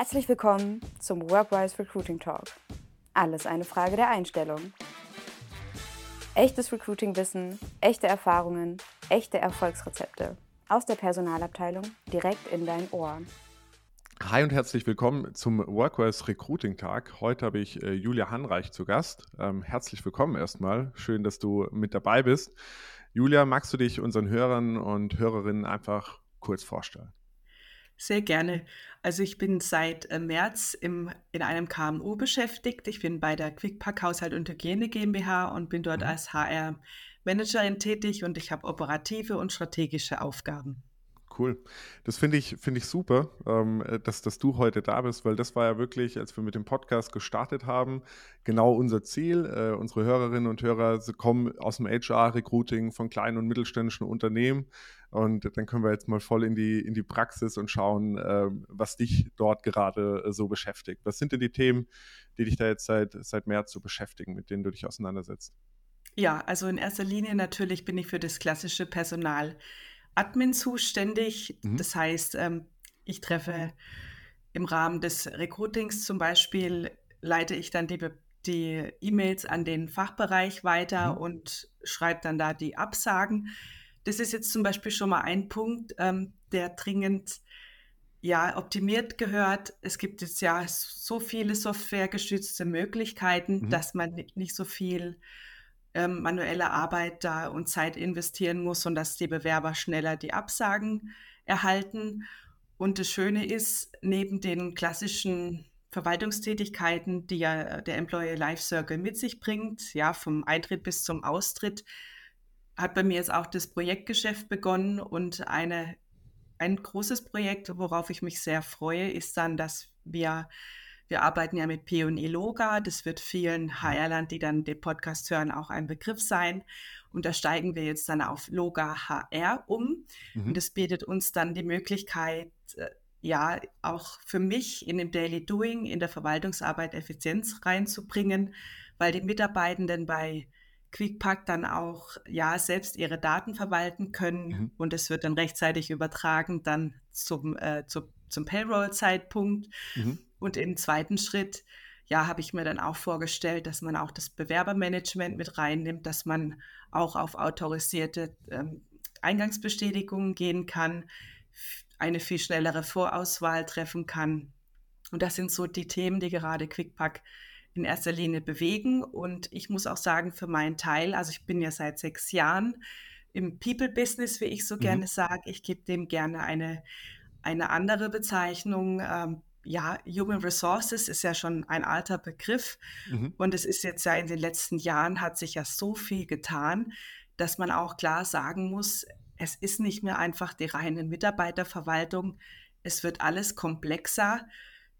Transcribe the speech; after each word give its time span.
Herzlich 0.00 0.30
willkommen 0.30 0.80
zum 0.98 1.28
Workwise 1.28 1.78
Recruiting 1.78 2.18
Talk. 2.18 2.44
Alles 3.12 3.44
eine 3.44 3.64
Frage 3.64 3.96
der 3.96 4.08
Einstellung. 4.08 4.72
Echtes 6.34 6.72
Recruiting-Wissen, 6.72 7.58
echte 7.82 8.06
Erfahrungen, 8.06 8.78
echte 9.10 9.36
Erfolgsrezepte 9.36 10.38
aus 10.70 10.86
der 10.86 10.94
Personalabteilung 10.94 11.84
direkt 12.10 12.50
in 12.50 12.64
dein 12.64 12.88
Ohr. 12.92 13.20
Hi 14.22 14.42
und 14.42 14.54
herzlich 14.54 14.86
willkommen 14.86 15.34
zum 15.34 15.58
Workwise 15.66 16.28
Recruiting 16.28 16.78
Tag. 16.78 17.20
Heute 17.20 17.44
habe 17.44 17.58
ich 17.58 17.82
äh, 17.82 17.92
Julia 17.92 18.30
Hanreich 18.30 18.72
zu 18.72 18.86
Gast. 18.86 19.26
Ähm, 19.38 19.62
herzlich 19.62 20.02
willkommen 20.02 20.34
erstmal. 20.34 20.92
Schön, 20.94 21.22
dass 21.22 21.38
du 21.38 21.66
mit 21.72 21.92
dabei 21.92 22.22
bist. 22.22 22.54
Julia, 23.12 23.44
magst 23.44 23.70
du 23.70 23.76
dich 23.76 24.00
unseren 24.00 24.30
Hörern 24.30 24.78
und 24.78 25.18
Hörerinnen 25.18 25.66
einfach 25.66 26.20
kurz 26.38 26.64
vorstellen? 26.64 27.12
Sehr 28.00 28.22
gerne. 28.22 28.64
Also 29.02 29.22
ich 29.22 29.36
bin 29.36 29.60
seit 29.60 30.10
äh, 30.10 30.18
März 30.18 30.72
im, 30.72 31.10
in 31.32 31.42
einem 31.42 31.68
KMU 31.68 32.16
beschäftigt. 32.16 32.88
Ich 32.88 33.00
bin 33.00 33.20
bei 33.20 33.36
der 33.36 33.50
Quickpack 33.50 34.00
Haushalt 34.00 34.32
und 34.32 34.48
Hygiene 34.48 34.88
GmbH 34.88 35.48
und 35.48 35.68
bin 35.68 35.82
dort 35.82 36.00
mhm. 36.00 36.06
als 36.06 36.32
HR-Managerin 36.32 37.78
tätig 37.78 38.24
und 38.24 38.38
ich 38.38 38.52
habe 38.52 38.66
operative 38.66 39.36
und 39.36 39.52
strategische 39.52 40.22
Aufgaben. 40.22 40.82
Cool. 41.38 41.62
Das 42.04 42.18
finde 42.18 42.36
ich, 42.36 42.56
find 42.58 42.76
ich 42.76 42.86
super, 42.86 43.30
ähm, 43.46 43.82
äh, 43.82 44.00
dass, 44.00 44.20
dass 44.20 44.38
du 44.38 44.56
heute 44.56 44.82
da 44.82 45.00
bist, 45.00 45.24
weil 45.24 45.36
das 45.36 45.54
war 45.54 45.66
ja 45.66 45.78
wirklich, 45.78 46.18
als 46.18 46.36
wir 46.36 46.42
mit 46.42 46.54
dem 46.54 46.64
Podcast 46.64 47.12
gestartet 47.12 47.66
haben, 47.66 48.02
genau 48.44 48.72
unser 48.72 49.02
Ziel. 49.02 49.46
Äh, 49.46 49.76
unsere 49.76 50.04
Hörerinnen 50.04 50.48
und 50.48 50.62
Hörer 50.62 51.00
kommen 51.16 51.56
aus 51.58 51.76
dem 51.76 51.86
HR-Recruiting 51.86 52.92
von 52.92 53.10
kleinen 53.10 53.38
und 53.38 53.46
mittelständischen 53.46 54.06
Unternehmen. 54.06 54.66
Und 55.10 55.56
dann 55.56 55.66
können 55.66 55.82
wir 55.82 55.90
jetzt 55.90 56.08
mal 56.08 56.20
voll 56.20 56.44
in 56.44 56.54
die, 56.54 56.80
in 56.80 56.94
die 56.94 57.02
Praxis 57.02 57.56
und 57.56 57.70
schauen, 57.70 58.16
äh, 58.18 58.46
was 58.68 58.96
dich 58.96 59.26
dort 59.36 59.62
gerade 59.62 60.24
äh, 60.26 60.32
so 60.32 60.48
beschäftigt. 60.48 61.00
Was 61.04 61.18
sind 61.18 61.32
denn 61.32 61.40
die 61.40 61.50
Themen, 61.50 61.86
die 62.38 62.44
dich 62.44 62.56
da 62.56 62.66
jetzt 62.66 62.86
seit, 62.86 63.16
seit 63.20 63.46
März 63.46 63.72
so 63.72 63.80
beschäftigen, 63.80 64.34
mit 64.34 64.50
denen 64.50 64.62
du 64.62 64.70
dich 64.70 64.86
auseinandersetzt? 64.86 65.52
Ja, 66.16 66.40
also 66.46 66.66
in 66.66 66.78
erster 66.78 67.04
Linie 67.04 67.34
natürlich 67.34 67.84
bin 67.84 67.98
ich 67.98 68.06
für 68.06 68.18
das 68.18 68.38
klassische 68.38 68.86
Personal 68.86 69.56
Admin 70.14 70.52
zuständig. 70.52 71.58
Mhm. 71.62 71.76
Das 71.76 71.94
heißt, 71.94 72.34
ähm, 72.34 72.66
ich 73.04 73.20
treffe 73.20 73.72
im 74.52 74.64
Rahmen 74.64 75.00
des 75.00 75.26
Recruitings 75.26 76.04
zum 76.04 76.18
Beispiel, 76.18 76.90
leite 77.20 77.54
ich 77.54 77.70
dann 77.70 77.86
die, 77.86 77.98
die 78.46 78.92
E-Mails 79.00 79.44
an 79.44 79.64
den 79.64 79.88
Fachbereich 79.88 80.64
weiter 80.64 81.14
mhm. 81.14 81.18
und 81.18 81.70
schreibe 81.82 82.20
dann 82.22 82.38
da 82.38 82.54
die 82.54 82.76
Absagen. 82.76 83.48
Das 84.04 84.18
ist 84.18 84.32
jetzt 84.32 84.52
zum 84.52 84.62
Beispiel 84.62 84.92
schon 84.92 85.10
mal 85.10 85.20
ein 85.20 85.48
Punkt, 85.48 85.94
ähm, 85.98 86.32
der 86.52 86.70
dringend 86.70 87.40
ja, 88.22 88.56
optimiert 88.56 89.18
gehört. 89.18 89.72
Es 89.82 89.98
gibt 89.98 90.20
jetzt 90.20 90.40
ja 90.40 90.64
so 90.68 91.20
viele 91.20 91.54
softwaregestützte 91.54 92.64
Möglichkeiten, 92.64 93.60
mhm. 93.60 93.70
dass 93.70 93.94
man 93.94 94.14
nicht 94.34 94.54
so 94.54 94.64
viel 94.64 95.18
ähm, 95.94 96.22
manuelle 96.22 96.70
Arbeit 96.70 97.24
da 97.24 97.48
und 97.48 97.68
Zeit 97.68 97.96
investieren 97.96 98.62
muss 98.62 98.86
und 98.86 98.94
dass 98.94 99.16
die 99.16 99.26
Bewerber 99.26 99.74
schneller 99.74 100.16
die 100.16 100.32
Absagen 100.32 101.14
erhalten. 101.44 102.24
Und 102.76 102.98
das 102.98 103.08
Schöne 103.08 103.46
ist, 103.46 103.92
neben 104.00 104.40
den 104.40 104.74
klassischen 104.74 105.66
Verwaltungstätigkeiten, 105.90 107.26
die 107.26 107.38
ja 107.38 107.80
der 107.80 107.96
Employee 107.96 108.36
Life 108.36 108.62
Circle 108.62 108.98
mit 108.98 109.18
sich 109.18 109.40
bringt, 109.40 109.92
ja, 109.94 110.12
vom 110.12 110.44
Eintritt 110.44 110.82
bis 110.84 111.02
zum 111.02 111.24
Austritt, 111.24 111.84
hat 112.76 112.94
bei 112.94 113.02
mir 113.02 113.14
jetzt 113.14 113.32
auch 113.32 113.46
das 113.46 113.66
Projektgeschäft 113.66 114.48
begonnen 114.48 115.00
und 115.00 115.46
eine, 115.48 115.96
ein 116.58 116.76
großes 116.76 117.24
Projekt, 117.24 117.76
worauf 117.76 118.10
ich 118.10 118.22
mich 118.22 118.40
sehr 118.40 118.62
freue, 118.62 119.10
ist 119.10 119.36
dann, 119.36 119.56
dass 119.56 119.88
wir 120.04 120.48
wir 121.10 121.22
arbeiten 121.22 121.56
ja 121.56 121.66
mit 121.66 121.84
P&E 121.84 122.28
Loga. 122.28 122.80
Das 122.80 123.04
wird 123.04 123.18
vielen 123.18 123.82
HR-Land, 123.82 124.30
die 124.30 124.38
dann 124.38 124.62
den 124.62 124.80
Podcast 124.80 125.28
hören, 125.30 125.50
auch 125.50 125.68
ein 125.68 125.88
Begriff 125.88 126.22
sein. 126.22 126.62
Und 127.12 127.24
da 127.24 127.32
steigen 127.32 127.74
wir 127.74 127.84
jetzt 127.84 128.08
dann 128.08 128.22
auf 128.22 128.46
Loga 128.48 129.08
HR 129.08 129.64
um. 129.66 130.06
Mhm. 130.34 130.46
Und 130.46 130.56
das 130.56 130.70
bietet 130.70 131.02
uns 131.02 131.32
dann 131.32 131.52
die 131.52 131.64
Möglichkeit, 131.64 132.52
äh, 132.76 132.90
ja, 133.22 133.60
auch 133.82 134.20
für 134.24 134.38
mich 134.38 134.86
in 134.86 134.98
dem 134.98 135.10
Daily 135.10 135.44
Doing, 135.44 135.84
in 135.84 135.98
der 135.98 136.08
Verwaltungsarbeit 136.08 136.94
Effizienz 136.94 137.60
reinzubringen, 137.64 138.54
weil 138.96 139.10
die 139.10 139.20
Mitarbeitenden 139.20 140.06
bei 140.06 140.46
QuickPack 140.92 141.44
dann 141.44 141.64
auch 141.64 142.16
ja 142.28 142.58
selbst 142.58 142.96
ihre 142.96 143.18
Daten 143.18 143.56
verwalten 143.56 144.12
können 144.12 144.48
mhm. 144.48 144.70
und 144.76 144.92
es 144.92 145.10
wird 145.10 145.24
dann 145.24 145.34
rechtzeitig 145.34 145.90
übertragen 145.90 146.62
dann 146.62 146.94
zum, 147.10 147.56
äh, 147.58 147.84
zu, 147.86 148.12
zum 148.28 148.44
Payroll-Zeitpunkt. 148.44 149.68
Mhm. 149.96 150.18
Und 150.40 150.56
im 150.56 150.76
zweiten 150.76 151.18
Schritt, 151.18 151.64
ja, 152.06 152.26
habe 152.26 152.40
ich 152.40 152.52
mir 152.52 152.64
dann 152.64 152.80
auch 152.80 152.96
vorgestellt, 152.96 153.68
dass 153.68 153.82
man 153.82 153.94
auch 153.94 154.10
das 154.10 154.30
Bewerbermanagement 154.30 155.36
mit 155.36 155.58
reinnimmt, 155.58 156.04
dass 156.06 156.26
man 156.26 156.60
auch 156.90 157.14
auf 157.14 157.36
autorisierte 157.36 158.36
ähm, 158.50 158.82
Eingangsbestätigungen 159.22 160.34
gehen 160.34 160.66
kann, 160.66 161.04
eine 161.98 162.18
viel 162.18 162.38
schnellere 162.38 162.82
Vorauswahl 162.82 163.64
treffen 163.64 164.06
kann. 164.06 164.52
Und 165.12 165.22
das 165.22 165.36
sind 165.36 165.52
so 165.52 165.66
die 165.66 165.86
Themen, 165.86 166.18
die 166.18 166.30
gerade 166.30 166.66
QuickPack 166.66 167.22
in 167.74 167.84
erster 167.84 168.12
Linie 168.12 168.40
bewegen. 168.40 169.04
Und 169.04 169.48
ich 169.52 169.70
muss 169.70 169.86
auch 169.86 169.96
sagen, 169.96 170.32
für 170.32 170.46
meinen 170.46 170.76
Teil, 170.76 171.14
also 171.14 171.30
ich 171.30 171.44
bin 171.46 171.60
ja 171.60 171.70
seit 171.70 171.98
sechs 171.98 172.32
Jahren 172.32 172.82
im 173.32 173.58
People-Business, 173.60 174.40
wie 174.40 174.46
ich 174.46 174.66
so 174.66 174.76
mhm. 174.76 174.80
gerne 174.80 175.06
sage. 175.06 175.42
Ich 175.50 175.62
gebe 175.62 175.82
dem 175.82 176.08
gerne 176.08 176.40
eine, 176.40 176.82
eine 177.42 177.70
andere 177.70 178.10
Bezeichnung. 178.10 179.00
Ähm, 179.00 179.42
ja, 179.64 179.98
Human 180.06 180.40
Resources 180.40 181.08
ist 181.08 181.22
ja 181.22 181.34
schon 181.34 181.68
ein 181.68 181.84
alter 181.84 182.18
Begriff. 182.18 182.78
Mhm. 183.08 183.34
Und 183.36 183.54
es 183.54 183.64
ist 183.64 183.82
jetzt 183.82 184.04
ja 184.04 184.14
in 184.14 184.26
den 184.26 184.38
letzten 184.38 184.78
Jahren 184.78 185.20
hat 185.20 185.38
sich 185.38 185.54
ja 185.54 185.64
so 185.64 185.94
viel 185.94 186.26
getan, 186.26 186.92
dass 187.36 187.58
man 187.58 187.70
auch 187.70 187.96
klar 187.96 188.24
sagen 188.24 188.70
muss, 188.70 189.06
es 189.36 189.54
ist 189.54 189.80
nicht 189.80 190.02
mehr 190.02 190.18
einfach 190.18 190.52
die 190.52 190.66
reine 190.66 191.02
Mitarbeiterverwaltung. 191.04 192.38
Es 192.82 193.02
wird 193.02 193.22
alles 193.22 193.54
komplexer. 193.56 194.46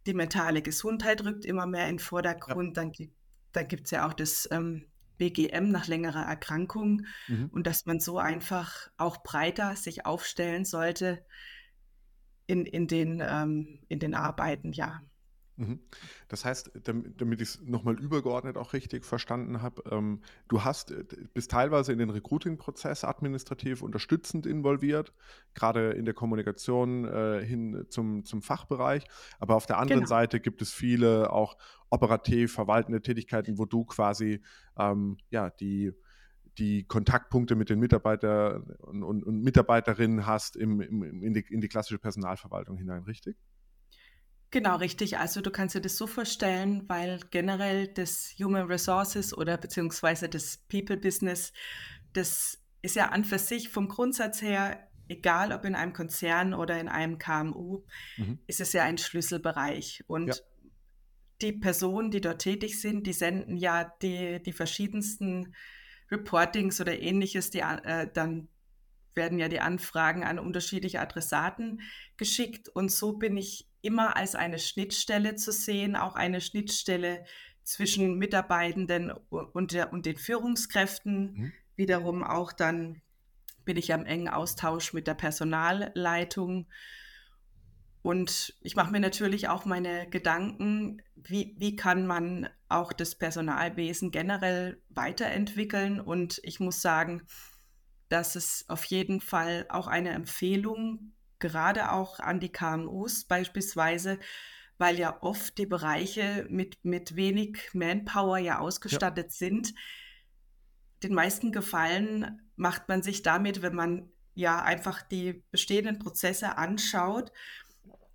Die 0.07 0.15
mentale 0.15 0.63
Gesundheit 0.63 1.25
rückt 1.25 1.45
immer 1.45 1.67
mehr 1.67 1.89
in 1.89 1.97
den 1.97 1.99
Vordergrund. 1.99 2.77
Ja. 2.77 2.85
Dann, 2.85 2.93
dann 3.53 3.69
gibt 3.69 3.85
es 3.85 3.91
ja 3.91 4.09
auch 4.09 4.15
das 4.15 4.49
ähm, 4.51 4.87
BGM 5.19 5.71
nach 5.71 5.87
längerer 5.87 6.25
Erkrankung 6.25 7.07
mhm. 7.29 7.51
und 7.53 7.67
dass 7.67 7.85
man 7.85 8.01
so 8.01 8.19
einfach 8.19 8.91
auch 8.97 9.23
breiter 9.23 9.77
sich 9.77 10.07
aufstellen 10.07 10.65
sollte 10.65 11.23
in, 12.51 12.67
in, 12.67 12.89
den, 12.89 13.23
ähm, 13.25 13.79
in 13.89 14.01
den 14.01 14.15
Arbeiten, 14.15 14.73
ja. 14.73 15.01
Mhm. 15.57 15.79
Das 16.29 16.45
heißt, 16.45 16.73
damit 16.85 17.43
ich 17.43 17.49
es 17.49 17.61
nochmal 17.63 18.01
übergeordnet 18.01 18.57
auch 18.57 18.73
richtig 18.73 19.05
verstanden 19.05 19.63
habe, 19.63 19.83
ähm, 19.91 20.23
du 20.49 20.65
hast, 20.65 20.91
äh, 20.91 21.05
bist 21.35 21.51
teilweise 21.51 21.93
in 21.93 21.99
den 21.99 22.11
Recruiting-Prozess 22.11 23.05
administrativ 23.05 23.83
unterstützend 23.83 24.47
involviert, 24.47 25.13
gerade 25.55 25.91
in 25.91 26.07
der 26.07 26.15
Kommunikation 26.15 27.05
äh, 27.05 27.45
hin 27.45 27.87
zum, 27.91 28.25
zum 28.25 28.43
Fachbereich. 28.43 29.05
Aber 29.39 29.55
auf 29.55 29.67
der 29.67 29.79
anderen 29.79 30.01
genau. 30.01 30.09
Seite 30.09 30.41
gibt 30.41 30.63
es 30.63 30.73
viele 30.73 31.31
auch 31.31 31.57
operativ 31.91 32.55
verwaltende 32.55 33.03
Tätigkeiten, 33.03 33.59
wo 33.59 33.67
du 33.67 33.85
quasi 33.85 34.41
ähm, 34.79 35.19
ja, 35.29 35.51
die, 35.51 35.93
die 36.59 36.85
Kontaktpunkte 36.85 37.55
mit 37.55 37.71
den 37.71 37.79
Mitarbeitern 37.79 38.63
und, 38.81 39.03
und, 39.03 39.23
und 39.25 39.43
Mitarbeiterinnen 39.43 40.27
hast 40.27 40.57
im, 40.57 40.81
im, 40.81 41.23
in, 41.23 41.35
die, 41.35 41.45
in 41.49 41.61
die 41.61 41.69
klassische 41.69 41.99
Personalverwaltung 41.99 42.77
hinein, 42.77 43.03
richtig? 43.05 43.37
Genau, 44.51 44.77
richtig. 44.77 45.19
Also 45.19 45.41
du 45.41 45.51
kannst 45.51 45.77
dir 45.77 45.81
das 45.81 45.97
so 45.97 46.07
vorstellen, 46.09 46.89
weil 46.89 47.21
generell 47.31 47.87
das 47.87 48.35
Human 48.39 48.67
Resources 48.67 49.37
oder 49.37 49.57
beziehungsweise 49.57 50.29
das 50.29 50.59
People 50.69 50.97
Business, 50.97 51.53
das 52.13 52.59
ist 52.83 52.97
ja 52.97 53.11
an 53.11 53.25
für 53.25 53.39
sich 53.39 53.69
vom 53.69 53.89
Grundsatz 53.89 54.43
her, 54.43 54.89
egal 55.09 55.53
ob 55.53 55.65
in 55.65 55.77
einem 55.77 55.93
Konzern 55.93 56.53
oder 56.53 56.81
in 56.81 56.89
einem 56.89 57.19
KMU, 57.19 57.85
mhm. 58.17 58.41
ist 58.49 58.61
es 58.61 58.73
ja 58.73 58.83
ein 58.83 58.99
Schlüsselbereich. 58.99 60.03
Und 60.09 60.29
ja. 60.29 60.35
die 61.43 61.53
Personen, 61.53 62.11
die 62.11 62.21
dort 62.21 62.43
tätig 62.43 62.81
sind, 62.81 63.07
die 63.07 63.13
senden 63.13 63.57
ja 63.57 63.93
die, 64.03 64.43
die 64.43 64.53
verschiedensten 64.53 65.55
Reportings 66.11 66.81
oder 66.81 66.99
ähnliches, 66.99 67.51
die 67.51 67.61
äh, 67.61 68.09
dann 68.13 68.49
werden 69.15 69.39
ja 69.39 69.49
die 69.49 69.61
Anfragen 69.61 70.25
an 70.25 70.39
unterschiedliche 70.39 71.01
Adressaten 71.01 71.81
geschickt. 72.17 72.69
Und 72.69 72.91
so 72.91 73.15
bin 73.15 73.37
ich 73.37 73.69
immer 73.83 74.17
als 74.17 74.35
eine 74.35 74.59
Schnittstelle 74.59 75.35
zu 75.35 75.53
sehen, 75.53 75.97
auch 75.97 76.15
eine 76.15 76.41
Schnittstelle 76.41 77.25
zwischen 77.63 78.19
Mitarbeitenden 78.19 79.13
und, 79.31 79.73
der, 79.73 79.93
und 79.93 80.07
den 80.07 80.17
Führungskräften. 80.17 81.33
Mhm. 81.33 81.53
Wiederum 81.77 82.23
auch 82.23 82.53
dann 82.53 83.01
bin 83.65 83.77
ich 83.77 83.93
am 83.93 84.05
engen 84.05 84.29
Austausch 84.29 84.93
mit 84.93 85.07
der 85.07 85.15
Personalleitung. 85.15 86.67
Und 88.03 88.55
ich 88.63 88.77
mache 88.77 88.91
mir 88.91 89.01
natürlich 89.01 89.49
auch 89.49 89.65
meine 89.65 90.09
Gedanken, 90.09 91.03
wie, 91.15 91.55
wie 91.59 91.77
kann 91.77 92.07
man 92.07 92.49
auch 92.71 92.93
das 92.93 93.15
Personalwesen 93.15 94.11
generell 94.11 94.81
weiterentwickeln. 94.89 96.01
Und 96.01 96.41
ich 96.45 96.61
muss 96.61 96.81
sagen, 96.81 97.23
dass 98.09 98.37
es 98.37 98.65
auf 98.69 98.85
jeden 98.85 99.21
Fall 99.21 99.67
auch 99.69 99.87
eine 99.87 100.11
Empfehlung, 100.11 101.13
gerade 101.39 101.93
auch 101.93 102.21
an 102.21 102.41
die 102.41 102.53
KMUs 102.53 103.25
beispielsweise, 103.25 104.19
weil 104.79 104.99
ja 104.99 105.23
oft 105.23 105.59
die 105.59 105.67
Bereiche 105.67 106.47
mit, 106.49 106.79
mit 106.85 107.17
wenig 107.17 107.71
Manpower 107.73 108.39
ja 108.39 108.59
ausgestattet 108.59 109.27
ja. 109.27 109.33
sind. 109.33 109.75
Den 111.03 111.15
meisten 111.15 111.53
Gefallen 111.53 112.43
macht 112.57 112.89
man 112.89 113.03
sich 113.03 113.23
damit, 113.23 113.63
wenn 113.63 113.75
man 113.75 114.11
ja 114.35 114.63
einfach 114.63 115.03
die 115.03 115.45
bestehenden 115.51 115.99
Prozesse 115.99 116.57
anschaut 116.57 117.33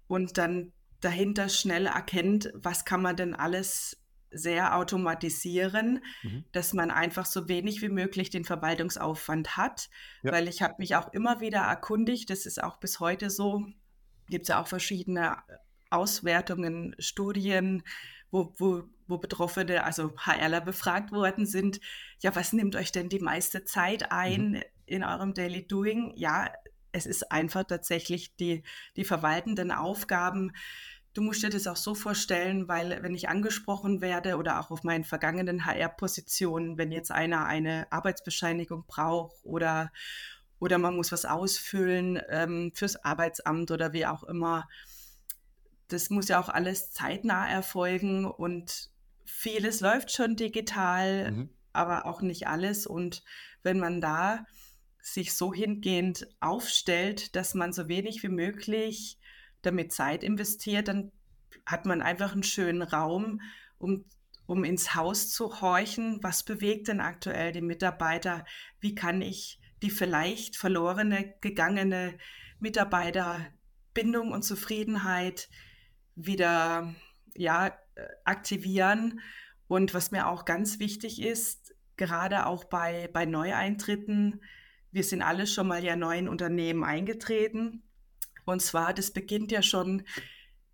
und 0.07 0.37
dann 0.37 0.71
dahinter 1.01 1.49
schnell 1.49 1.85
erkennt, 1.87 2.51
was 2.53 2.85
kann 2.85 3.01
man 3.01 3.15
denn 3.15 3.35
alles 3.35 4.04
sehr 4.35 4.75
automatisieren, 4.75 6.03
mhm. 6.23 6.45
dass 6.51 6.73
man 6.73 6.91
einfach 6.91 7.25
so 7.25 7.47
wenig 7.47 7.81
wie 7.81 7.89
möglich 7.89 8.29
den 8.29 8.45
Verwaltungsaufwand 8.45 9.57
hat, 9.57 9.89
ja. 10.23 10.31
weil 10.31 10.47
ich 10.47 10.61
habe 10.61 10.75
mich 10.77 10.95
auch 10.95 11.11
immer 11.13 11.39
wieder 11.39 11.59
erkundigt, 11.59 12.29
das 12.29 12.45
ist 12.45 12.61
auch 12.61 12.77
bis 12.77 12.99
heute 12.99 13.29
so, 13.29 13.65
gibt 14.29 14.43
es 14.43 14.49
ja 14.49 14.61
auch 14.61 14.67
verschiedene 14.67 15.37
Auswertungen, 15.89 16.95
Studien, 16.99 17.83
wo, 18.31 18.53
wo, 18.57 18.83
wo 19.07 19.17
Betroffene, 19.17 19.83
also 19.83 20.13
HRler 20.17 20.61
befragt 20.61 21.11
worden 21.11 21.45
sind, 21.45 21.79
ja, 22.19 22.35
was 22.35 22.53
nimmt 22.53 22.75
euch 22.75 22.91
denn 22.91 23.09
die 23.09 23.19
meiste 23.19 23.63
Zeit 23.63 24.11
ein 24.11 24.51
mhm. 24.51 24.61
in 24.85 25.03
eurem 25.03 25.33
Daily 25.33 25.65
Doing? 25.65 26.11
Ja, 26.15 26.51
es 26.91 27.05
ist 27.05 27.31
einfach 27.31 27.65
tatsächlich 27.65 28.35
die, 28.37 28.63
die 28.95 29.03
verwaltenden 29.03 29.71
Aufgaben, 29.71 30.53
Du 31.15 31.21
musst 31.21 31.41
dir 31.43 31.49
das 31.49 31.65
auch 31.65 31.77
so 31.77 31.95
vorstellen, 31.95 32.67
weil 32.67 33.01
wenn 33.01 33.15
ich 33.15 33.29
angesprochen 33.29 34.01
werde 34.01 34.35
oder 34.35 34.59
auch 34.59 34.69
auf 34.69 34.83
meinen 34.83 35.05
vergangenen 35.05 35.65
HR-Positionen, 35.65 36.77
wenn 36.77 36.91
jetzt 36.91 37.09
einer 37.09 37.45
eine 37.45 37.89
Arbeitsbescheinigung 37.89 38.83
braucht 38.85 39.37
oder, 39.43 39.93
oder 40.59 40.77
man 40.77 40.93
muss 40.97 41.13
was 41.13 41.23
ausfüllen 41.23 42.21
ähm, 42.27 42.73
fürs 42.75 42.97
Arbeitsamt 43.05 43.71
oder 43.71 43.93
wie 43.93 44.05
auch 44.05 44.23
immer, 44.23 44.67
das 45.87 46.09
muss 46.09 46.27
ja 46.27 46.37
auch 46.37 46.49
alles 46.49 46.91
zeitnah 46.91 47.47
erfolgen 47.49 48.25
und 48.25 48.89
vieles 49.23 49.79
läuft 49.79 50.11
schon 50.11 50.35
digital, 50.35 51.31
mhm. 51.31 51.49
aber 51.71 52.07
auch 52.07 52.21
nicht 52.21 52.47
alles. 52.47 52.85
Und 52.85 53.23
wenn 53.63 53.79
man 53.79 54.01
da 54.01 54.45
sich 55.01 55.33
so 55.33 55.53
hingehend 55.53 56.27
aufstellt, 56.41 57.37
dass 57.37 57.53
man 57.53 57.71
so 57.71 57.87
wenig 57.87 58.21
wie 58.21 58.27
möglich 58.27 59.17
damit 59.65 59.91
Zeit 59.91 60.23
investiert, 60.23 60.87
dann 60.87 61.11
hat 61.65 61.85
man 61.85 62.01
einfach 62.01 62.33
einen 62.33 62.43
schönen 62.43 62.81
Raum, 62.81 63.41
um, 63.77 64.05
um 64.45 64.63
ins 64.63 64.95
Haus 64.95 65.31
zu 65.31 65.61
horchen, 65.61 66.19
was 66.21 66.43
bewegt 66.43 66.87
denn 66.87 66.99
aktuell 66.99 67.51
die 67.51 67.61
Mitarbeiter, 67.61 68.45
wie 68.79 68.95
kann 68.95 69.21
ich 69.21 69.59
die 69.81 69.89
vielleicht 69.89 70.55
verlorene, 70.55 71.35
gegangene 71.41 72.17
Mitarbeiterbindung 72.59 74.31
und 74.31 74.43
Zufriedenheit 74.43 75.49
wieder 76.15 76.93
ja, 77.35 77.77
aktivieren. 78.23 79.19
Und 79.67 79.93
was 79.93 80.11
mir 80.11 80.27
auch 80.27 80.45
ganz 80.45 80.79
wichtig 80.79 81.21
ist, 81.21 81.75
gerade 81.97 82.45
auch 82.45 82.63
bei, 82.65 83.09
bei 83.11 83.25
Neueintritten, 83.25 84.41
wir 84.91 85.03
sind 85.03 85.21
alle 85.21 85.47
schon 85.47 85.67
mal 85.67 85.83
ja 85.83 85.95
neuen 85.95 86.29
Unternehmen 86.29 86.83
eingetreten 86.83 87.84
und 88.45 88.61
zwar, 88.61 88.93
das 88.93 89.11
beginnt 89.11 89.51
ja 89.51 89.61
schon 89.61 90.03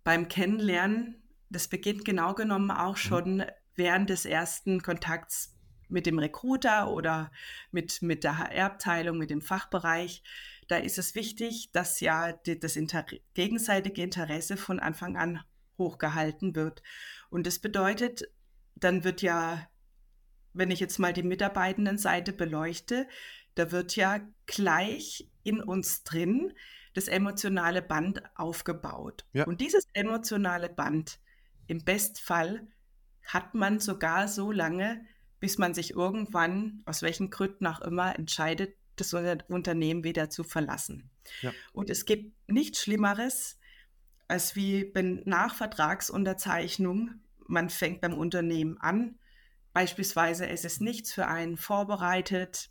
beim 0.04 0.28
Kennenlernen. 0.28 1.22
Das 1.50 1.68
beginnt 1.68 2.04
genau 2.04 2.34
genommen 2.34 2.70
auch 2.70 2.96
mhm. 2.96 2.96
schon 2.96 3.36
mhm. 3.36 3.44
während 3.74 4.10
des 4.10 4.24
ersten 4.24 4.82
Kontakts 4.82 5.54
mit 5.88 6.06
dem 6.06 6.18
Recruiter 6.18 6.90
oder 6.90 7.30
mit, 7.70 8.00
mit 8.02 8.24
der 8.24 8.38
HR-Abteilung, 8.38 9.18
mit 9.18 9.30
dem 9.30 9.42
Fachbereich. 9.42 10.22
Da 10.68 10.76
ist 10.76 10.98
es 10.98 11.14
wichtig, 11.14 11.70
dass 11.72 12.00
ja 12.00 12.32
die, 12.32 12.58
das 12.58 12.76
Inter 12.76 13.04
gegenseitige 13.34 14.02
Interesse 14.02 14.56
von 14.56 14.80
Anfang 14.80 15.16
an 15.16 15.40
hochgehalten 15.76 16.54
wird. 16.54 16.82
Und 17.28 17.46
das 17.46 17.58
bedeutet, 17.58 18.22
dann 18.74 19.04
wird 19.04 19.20
ja, 19.22 19.68
wenn 20.54 20.70
ich 20.70 20.80
jetzt 20.80 20.98
mal 20.98 21.12
die 21.12 21.22
Mitarbeitendenseite 21.22 22.32
beleuchte, 22.32 23.06
da 23.54 23.70
wird 23.70 23.96
ja 23.96 24.20
gleich 24.46 25.30
in 25.42 25.62
uns 25.62 26.04
drin 26.04 26.54
das 26.94 27.08
emotionale 27.08 27.82
Band 27.82 28.22
aufgebaut. 28.36 29.24
Ja. 29.32 29.44
Und 29.44 29.60
dieses 29.60 29.86
emotionale 29.94 30.68
Band, 30.68 31.18
im 31.66 31.84
Bestfall, 31.84 32.66
hat 33.24 33.54
man 33.54 33.78
sogar 33.78 34.28
so 34.28 34.50
lange, 34.50 35.04
bis 35.40 35.58
man 35.58 35.74
sich 35.74 35.92
irgendwann, 35.92 36.82
aus 36.86 37.02
welchen 37.02 37.30
Gründen 37.30 37.66
auch 37.66 37.80
immer, 37.80 38.16
entscheidet, 38.18 38.76
das 38.96 39.14
Unternehmen 39.14 40.04
wieder 40.04 40.28
zu 40.28 40.44
verlassen. 40.44 41.10
Ja. 41.40 41.52
Und 41.72 41.88
es 41.88 42.04
gibt 42.04 42.34
nichts 42.48 42.82
Schlimmeres, 42.82 43.58
als 44.28 44.54
wie 44.56 44.90
wenn 44.94 45.22
nach 45.24 45.54
Vertragsunterzeichnung 45.54 47.20
man 47.46 47.70
fängt 47.70 48.00
beim 48.00 48.14
Unternehmen 48.14 48.78
an. 48.78 49.18
Beispielsweise 49.72 50.46
ist 50.46 50.64
es 50.64 50.80
nichts 50.80 51.12
für 51.12 51.26
einen 51.26 51.56
vorbereitet, 51.56 52.70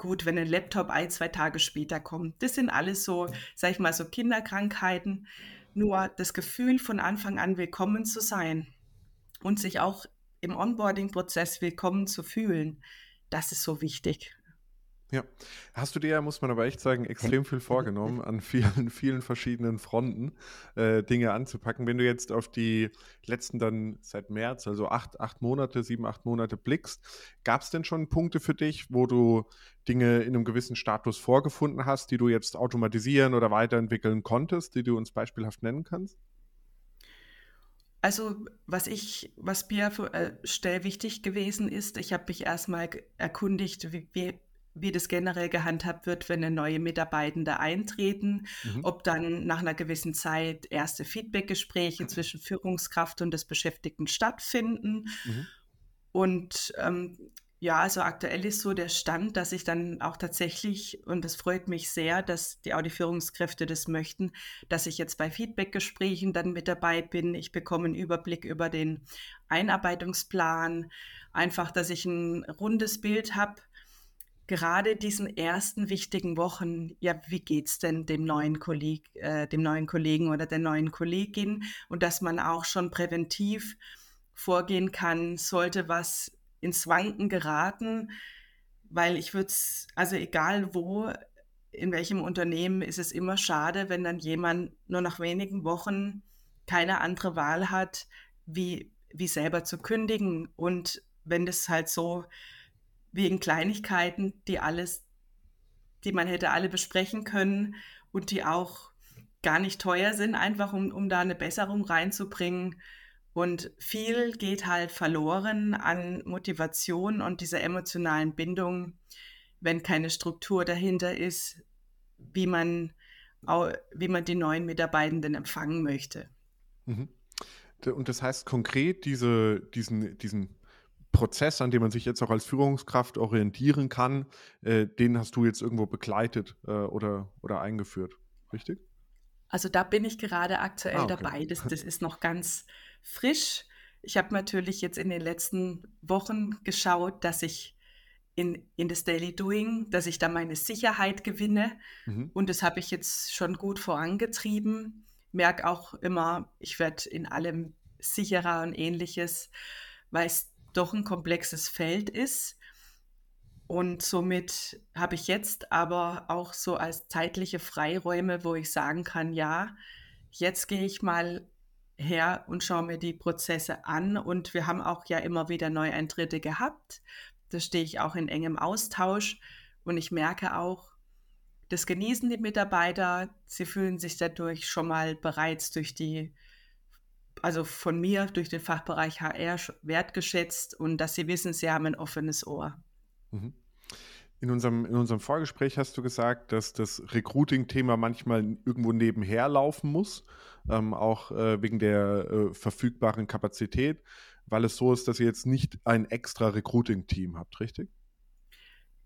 Gut, 0.00 0.24
wenn 0.24 0.38
ein 0.38 0.46
Laptop 0.48 0.88
ein, 0.88 1.10
zwei 1.10 1.28
Tage 1.28 1.58
später 1.58 2.00
kommt. 2.00 2.42
Das 2.42 2.54
sind 2.54 2.70
alles 2.70 3.04
so, 3.04 3.26
sag 3.54 3.72
ich 3.72 3.78
mal, 3.78 3.92
so 3.92 4.06
Kinderkrankheiten. 4.06 5.26
Nur 5.74 6.08
das 6.16 6.32
Gefühl, 6.32 6.78
von 6.78 7.00
Anfang 7.00 7.38
an 7.38 7.58
willkommen 7.58 8.06
zu 8.06 8.20
sein 8.20 8.66
und 9.42 9.60
sich 9.60 9.78
auch 9.78 10.06
im 10.40 10.56
Onboarding-Prozess 10.56 11.60
willkommen 11.60 12.06
zu 12.06 12.22
fühlen, 12.22 12.82
das 13.28 13.52
ist 13.52 13.62
so 13.62 13.82
wichtig. 13.82 14.34
Ja, 15.12 15.24
hast 15.74 15.96
du 15.96 15.98
dir, 15.98 16.20
muss 16.20 16.40
man 16.40 16.52
aber 16.52 16.66
echt 16.66 16.78
sagen, 16.78 17.04
extrem 17.04 17.44
viel 17.44 17.58
vorgenommen, 17.58 18.20
an 18.20 18.40
vielen, 18.40 18.90
vielen 18.90 19.22
verschiedenen 19.22 19.80
Fronten 19.80 20.32
äh, 20.76 21.02
Dinge 21.02 21.32
anzupacken. 21.32 21.86
Wenn 21.88 21.98
du 21.98 22.04
jetzt 22.04 22.30
auf 22.30 22.46
die 22.46 22.90
letzten 23.26 23.58
dann 23.58 23.98
seit 24.02 24.30
März, 24.30 24.68
also 24.68 24.88
acht, 24.88 25.20
acht 25.20 25.42
Monate, 25.42 25.82
sieben, 25.82 26.06
acht 26.06 26.24
Monate 26.26 26.56
blickst, 26.56 27.04
gab 27.42 27.62
es 27.62 27.70
denn 27.70 27.82
schon 27.82 28.08
Punkte 28.08 28.38
für 28.38 28.54
dich, 28.54 28.86
wo 28.90 29.06
du 29.06 29.46
Dinge 29.88 30.20
in 30.20 30.34
einem 30.34 30.44
gewissen 30.44 30.76
Status 30.76 31.18
vorgefunden 31.18 31.86
hast, 31.86 32.12
die 32.12 32.16
du 32.16 32.28
jetzt 32.28 32.56
automatisieren 32.56 33.34
oder 33.34 33.50
weiterentwickeln 33.50 34.22
konntest, 34.22 34.76
die 34.76 34.84
du 34.84 34.96
uns 34.96 35.10
beispielhaft 35.10 35.64
nennen 35.64 35.82
kannst? 35.82 36.16
Also, 38.02 38.36
was 38.66 38.86
ich, 38.86 39.32
was 39.36 39.68
mir 39.68 39.90
für, 39.90 40.14
äh, 40.14 40.84
wichtig 40.84 41.22
gewesen 41.22 41.68
ist, 41.68 41.98
ich 41.98 42.12
habe 42.12 42.24
mich 42.28 42.46
erstmal 42.46 42.88
erkundigt, 43.18 43.92
wie, 43.92 44.08
wie, 44.12 44.38
wie 44.74 44.92
das 44.92 45.08
generell 45.08 45.48
gehandhabt 45.48 46.06
wird, 46.06 46.28
wenn 46.28 46.44
eine 46.44 46.54
neue 46.54 46.78
Mitarbeitende 46.78 47.58
eintreten, 47.58 48.46
mhm. 48.62 48.84
ob 48.84 49.04
dann 49.04 49.46
nach 49.46 49.60
einer 49.60 49.74
gewissen 49.74 50.14
Zeit 50.14 50.66
erste 50.70 51.04
Feedbackgespräche 51.04 52.06
zwischen 52.06 52.40
Führungskraft 52.40 53.20
und 53.22 53.32
des 53.32 53.44
Beschäftigten 53.44 54.06
stattfinden. 54.06 55.06
Mhm. 55.24 55.46
Und 56.12 56.72
ähm, 56.78 57.30
ja, 57.62 57.78
also 57.80 58.00
aktuell 58.00 58.46
ist 58.46 58.62
so 58.62 58.72
der 58.72 58.88
Stand, 58.88 59.36
dass 59.36 59.52
ich 59.52 59.64
dann 59.64 60.00
auch 60.00 60.16
tatsächlich, 60.16 61.06
und 61.06 61.26
das 61.26 61.36
freut 61.36 61.68
mich 61.68 61.90
sehr, 61.90 62.22
dass 62.22 62.62
die 62.62 62.72
Audi-Führungskräfte 62.72 63.66
das 63.66 63.86
möchten, 63.86 64.32
dass 64.70 64.86
ich 64.86 64.96
jetzt 64.96 65.18
bei 65.18 65.30
Feedbackgesprächen 65.30 66.32
dann 66.32 66.52
mit 66.52 66.68
dabei 66.68 67.02
bin. 67.02 67.34
Ich 67.34 67.52
bekomme 67.52 67.84
einen 67.84 67.94
Überblick 67.94 68.46
über 68.46 68.70
den 68.70 69.02
Einarbeitungsplan, 69.48 70.90
einfach, 71.34 71.70
dass 71.70 71.90
ich 71.90 72.06
ein 72.06 72.44
rundes 72.44 73.02
Bild 73.02 73.34
habe, 73.34 73.60
gerade 74.50 74.96
diesen 74.96 75.36
ersten 75.36 75.90
wichtigen 75.90 76.36
Wochen, 76.36 76.96
ja, 76.98 77.14
wie 77.28 77.38
geht's 77.38 77.78
denn 77.78 78.04
dem 78.04 78.24
neuen 78.24 78.58
Kolleg, 78.58 79.08
äh, 79.14 79.46
dem 79.46 79.62
neuen 79.62 79.86
Kollegen 79.86 80.28
oder 80.28 80.44
der 80.44 80.58
neuen 80.58 80.90
Kollegin 80.90 81.62
und 81.88 82.02
dass 82.02 82.20
man 82.20 82.40
auch 82.40 82.64
schon 82.64 82.90
präventiv 82.90 83.76
vorgehen 84.34 84.90
kann, 84.90 85.36
sollte 85.36 85.88
was 85.88 86.32
ins 86.60 86.88
Wanken 86.88 87.28
geraten, 87.28 88.10
weil 88.88 89.16
ich 89.16 89.34
würde 89.34 89.46
es, 89.46 89.86
also 89.94 90.16
egal 90.16 90.74
wo, 90.74 91.12
in 91.70 91.92
welchem 91.92 92.20
Unternehmen 92.20 92.82
ist 92.82 92.98
es 92.98 93.12
immer 93.12 93.36
schade, 93.36 93.88
wenn 93.88 94.02
dann 94.02 94.18
jemand 94.18 94.72
nur 94.88 95.00
nach 95.00 95.20
wenigen 95.20 95.62
Wochen 95.62 96.24
keine 96.66 97.00
andere 97.02 97.36
Wahl 97.36 97.70
hat, 97.70 98.08
wie, 98.46 98.90
wie 99.10 99.28
selber 99.28 99.62
zu 99.62 99.78
kündigen. 99.78 100.48
Und 100.56 101.04
wenn 101.24 101.46
das 101.46 101.68
halt 101.68 101.88
so 101.88 102.24
wegen 103.12 103.40
Kleinigkeiten, 103.40 104.42
die 104.46 104.58
alles, 104.58 105.04
die 106.04 106.12
man 106.12 106.28
hätte 106.28 106.50
alle 106.50 106.68
besprechen 106.68 107.24
können 107.24 107.74
und 108.12 108.30
die 108.30 108.44
auch 108.44 108.90
gar 109.42 109.58
nicht 109.58 109.80
teuer 109.80 110.14
sind, 110.14 110.34
einfach 110.34 110.72
um, 110.72 110.92
um 110.92 111.08
da 111.08 111.20
eine 111.20 111.34
Besserung 111.34 111.84
reinzubringen. 111.84 112.80
Und 113.32 113.70
viel 113.78 114.32
geht 114.32 114.66
halt 114.66 114.90
verloren 114.90 115.74
an 115.74 116.22
Motivation 116.24 117.20
und 117.20 117.40
dieser 117.40 117.62
emotionalen 117.62 118.34
Bindung, 118.34 118.98
wenn 119.60 119.82
keine 119.82 120.10
Struktur 120.10 120.64
dahinter 120.64 121.16
ist, 121.16 121.62
wie 122.18 122.46
man, 122.46 122.92
wie 123.94 124.08
man 124.08 124.24
die 124.24 124.34
neuen 124.34 124.66
Mitarbeitenden 124.66 125.34
empfangen 125.34 125.82
möchte. 125.82 126.28
Mhm. 126.86 127.08
Und 127.86 128.08
das 128.08 128.20
heißt 128.20 128.44
konkret, 128.44 129.06
diese, 129.06 129.60
diesen, 129.74 130.18
diesen 130.18 130.59
Prozess, 131.12 131.60
an 131.60 131.70
dem 131.70 131.82
man 131.82 131.90
sich 131.90 132.04
jetzt 132.04 132.22
auch 132.22 132.30
als 132.30 132.44
Führungskraft 132.44 133.18
orientieren 133.18 133.88
kann, 133.88 134.26
äh, 134.62 134.86
den 134.86 135.18
hast 135.18 135.36
du 135.36 135.44
jetzt 135.44 135.60
irgendwo 135.60 135.86
begleitet 135.86 136.56
äh, 136.66 136.70
oder, 136.70 137.32
oder 137.42 137.60
eingeführt, 137.60 138.14
richtig? 138.52 138.80
Also 139.48 139.68
da 139.68 139.82
bin 139.82 140.04
ich 140.04 140.18
gerade 140.18 140.60
aktuell 140.60 140.96
ah, 140.96 141.04
okay. 141.04 141.16
dabei. 141.20 141.44
Das, 141.44 141.64
das 141.64 141.82
ist 141.82 142.02
noch 142.02 142.20
ganz 142.20 142.66
frisch. 143.02 143.64
Ich 144.02 144.16
habe 144.16 144.32
natürlich 144.32 144.80
jetzt 144.80 144.98
in 144.98 145.10
den 145.10 145.20
letzten 145.20 145.82
Wochen 146.00 146.62
geschaut, 146.64 147.24
dass 147.24 147.42
ich 147.42 147.76
in, 148.36 148.66
in 148.76 148.88
das 148.88 149.04
Daily 149.04 149.34
Doing, 149.34 149.90
dass 149.90 150.06
ich 150.06 150.18
da 150.18 150.28
meine 150.28 150.56
Sicherheit 150.56 151.24
gewinne. 151.24 151.72
Mhm. 152.06 152.30
Und 152.32 152.48
das 152.48 152.62
habe 152.62 152.80
ich 152.80 152.90
jetzt 152.90 153.34
schon 153.34 153.54
gut 153.54 153.78
vorangetrieben. 153.78 155.06
Merke 155.32 155.66
auch 155.66 155.94
immer, 155.94 156.52
ich 156.58 156.78
werde 156.78 157.08
in 157.10 157.26
allem 157.26 157.74
sicherer 157.98 158.62
und 158.62 158.72
ähnliches, 158.72 159.50
weil 160.10 160.26
es 160.26 160.49
doch 160.72 160.92
ein 160.92 161.04
komplexes 161.04 161.68
Feld 161.68 162.10
ist. 162.10 162.56
Und 163.66 164.02
somit 164.02 164.80
habe 164.96 165.14
ich 165.14 165.28
jetzt 165.28 165.70
aber 165.70 166.24
auch 166.28 166.54
so 166.54 166.76
als 166.76 167.06
zeitliche 167.08 167.60
Freiräume, 167.60 168.44
wo 168.44 168.56
ich 168.56 168.72
sagen 168.72 169.04
kann, 169.04 169.32
ja, 169.32 169.76
jetzt 170.32 170.66
gehe 170.66 170.84
ich 170.84 171.02
mal 171.02 171.48
her 171.96 172.44
und 172.48 172.64
schaue 172.64 172.82
mir 172.82 172.98
die 172.98 173.12
Prozesse 173.12 173.84
an. 173.84 174.16
Und 174.16 174.54
wir 174.54 174.66
haben 174.66 174.80
auch 174.80 175.04
ja 175.06 175.18
immer 175.18 175.48
wieder 175.48 175.70
Neueintritte 175.70 176.40
gehabt. 176.40 177.02
Da 177.50 177.60
stehe 177.60 177.84
ich 177.84 178.00
auch 178.00 178.16
in 178.16 178.28
engem 178.28 178.58
Austausch. 178.58 179.38
Und 179.84 179.96
ich 179.96 180.10
merke 180.10 180.56
auch, 180.56 180.90
das 181.68 181.86
genießen 181.86 182.28
die 182.28 182.38
Mitarbeiter. 182.38 183.30
Sie 183.46 183.66
fühlen 183.66 183.98
sich 183.98 184.16
dadurch 184.16 184.68
schon 184.68 184.88
mal 184.88 185.14
bereits 185.14 185.70
durch 185.70 185.94
die, 185.94 186.34
also 187.42 187.64
von 187.64 188.00
mir, 188.00 188.26
durch 188.26 188.48
den 188.48 188.60
Fachbereich 188.60 189.20
HR 189.20 189.56
wertgeschätzt 189.82 190.78
und 190.78 190.98
dass 190.98 191.14
sie 191.14 191.26
wissen, 191.26 191.52
sie 191.52 191.70
haben 191.70 191.86
ein 191.86 191.94
offenes 191.94 192.46
Ohr. 192.46 192.82
Mhm. 193.30 193.54
In 194.42 194.50
unserem, 194.50 194.86
in 194.86 194.94
unserem 194.94 195.20
Vorgespräch 195.20 195.76
hast 195.76 195.98
du 195.98 196.02
gesagt, 196.02 196.52
dass 196.52 196.72
das 196.72 197.02
Recruiting-Thema 197.12 197.98
manchmal 197.98 198.56
irgendwo 198.64 198.92
nebenher 198.92 199.48
laufen 199.48 199.90
muss, 199.90 200.24
ähm, 200.70 200.94
auch 200.94 201.30
äh, 201.30 201.60
wegen 201.60 201.78
der 201.78 202.30
äh, 202.30 202.54
verfügbaren 202.54 203.26
Kapazität, 203.26 204.02
weil 204.46 204.64
es 204.64 204.76
so 204.76 204.94
ist, 204.94 205.08
dass 205.08 205.20
ihr 205.20 205.26
jetzt 205.26 205.44
nicht 205.44 205.78
ein 205.84 206.10
extra 206.10 206.48
Recruiting-Team 206.48 207.36
habt, 207.38 207.60
richtig? 207.60 207.90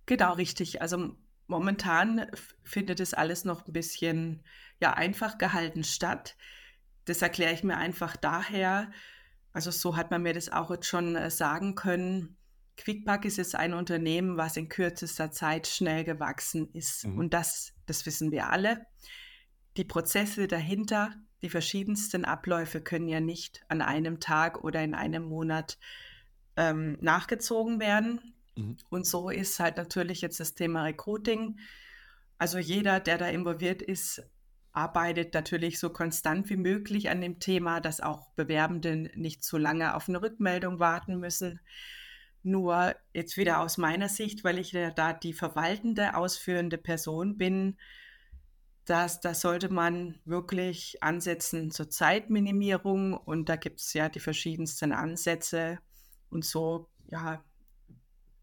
Genau, 0.07 0.35
richtig. 0.35 0.81
Also 0.83 1.17
momentan 1.47 2.27
findet 2.63 3.01
es 3.01 3.13
alles 3.13 3.45
noch 3.45 3.67
ein 3.67 3.73
bisschen 3.73 4.43
ja, 4.81 4.93
einfach 4.95 5.39
gehalten 5.39 5.83
statt. 5.83 6.37
Das 7.05 7.23
erkläre 7.23 7.53
ich 7.53 7.65
mir 7.65 7.77
einfach 7.77 8.17
daher, 8.17 8.91
also 9.53 9.71
so 9.71 9.97
hat 9.97 10.11
man 10.11 10.23
mir 10.23 10.33
das 10.33 10.51
auch 10.51 10.71
jetzt 10.71 10.87
schon 10.87 11.17
äh, 11.17 11.31
sagen 11.31 11.75
können, 11.75 12.37
Quickpack 12.77 13.25
ist 13.25 13.37
jetzt 13.37 13.55
ein 13.55 13.73
Unternehmen, 13.73 14.37
was 14.37 14.57
in 14.57 14.69
kürzester 14.69 15.31
Zeit 15.31 15.67
schnell 15.67 16.05
gewachsen 16.05 16.69
ist. 16.73 17.07
Mhm. 17.07 17.19
Und 17.19 17.35
das, 17.35 17.73
das 17.87 18.05
wissen 18.05 18.33
wir 18.33 18.51
alle. 18.51 18.87
Die 19.77 19.85
Prozesse 19.85 20.49
dahinter, 20.49 21.15
die 21.43 21.51
verschiedensten 21.51 22.25
Abläufe 22.25 22.81
können 22.81 23.09
ja 23.09 23.21
nicht 23.21 23.65
an 23.69 23.81
einem 23.81 24.19
Tag 24.19 24.65
oder 24.65 24.83
in 24.83 24.95
einem 24.95 25.25
Monat 25.25 25.79
ähm, 26.57 26.99
nachgezogen 27.01 27.81
werden. 27.81 28.35
Mhm. 28.57 28.77
Und 28.91 29.07
so 29.07 29.31
ist 29.31 29.61
halt 29.61 29.77
natürlich 29.77 30.21
jetzt 30.21 30.41
das 30.41 30.55
Thema 30.55 30.85
Recruiting. 30.85 31.59
Also 32.39 32.59
jeder, 32.59 32.99
der 32.99 33.19
da 33.19 33.29
involviert 33.29 33.83
ist, 33.83 34.23
arbeitet 34.75 35.33
natürlich 35.35 35.79
so 35.79 35.89
konstant 35.89 36.51
wie 36.51 36.57
möglich 36.57 37.09
an 37.09 37.21
dem 37.21 37.39
Thema, 37.39 37.81
dass 37.81 38.01
auch 38.01 38.29
Bewerbende 38.33 39.11
nicht 39.15 39.45
zu 39.45 39.57
lange 39.57 39.95
auf 39.95 40.09
eine 40.09 40.21
Rückmeldung 40.21 40.81
warten 40.81 41.19
müssen. 41.19 41.61
Nur 42.43 42.95
jetzt 43.15 43.37
wieder 43.37 43.61
aus 43.61 43.79
meiner 43.79 44.09
Sicht, 44.09 44.45
weil 44.45 44.59
ich 44.59 44.73
ja 44.73 44.91
da 44.91 45.13
die 45.13 45.33
verwaltende, 45.33 46.17
ausführende 46.17 46.77
Person 46.77 47.39
bin, 47.39 47.79
dass 48.85 49.21
da 49.21 49.33
sollte 49.33 49.73
man 49.73 50.19
wirklich 50.25 51.03
ansetzen 51.03 51.71
zur 51.71 51.89
Zeitminimierung 51.89 53.17
und 53.17 53.49
da 53.49 53.57
gibt 53.57 53.81
es 53.81 53.95
ja 53.95 54.09
die 54.09 54.21
verschiedensten 54.21 54.93
Ansätze 54.93 55.79
und 56.31 56.45
so, 56.45 56.91
ja, 57.11 57.43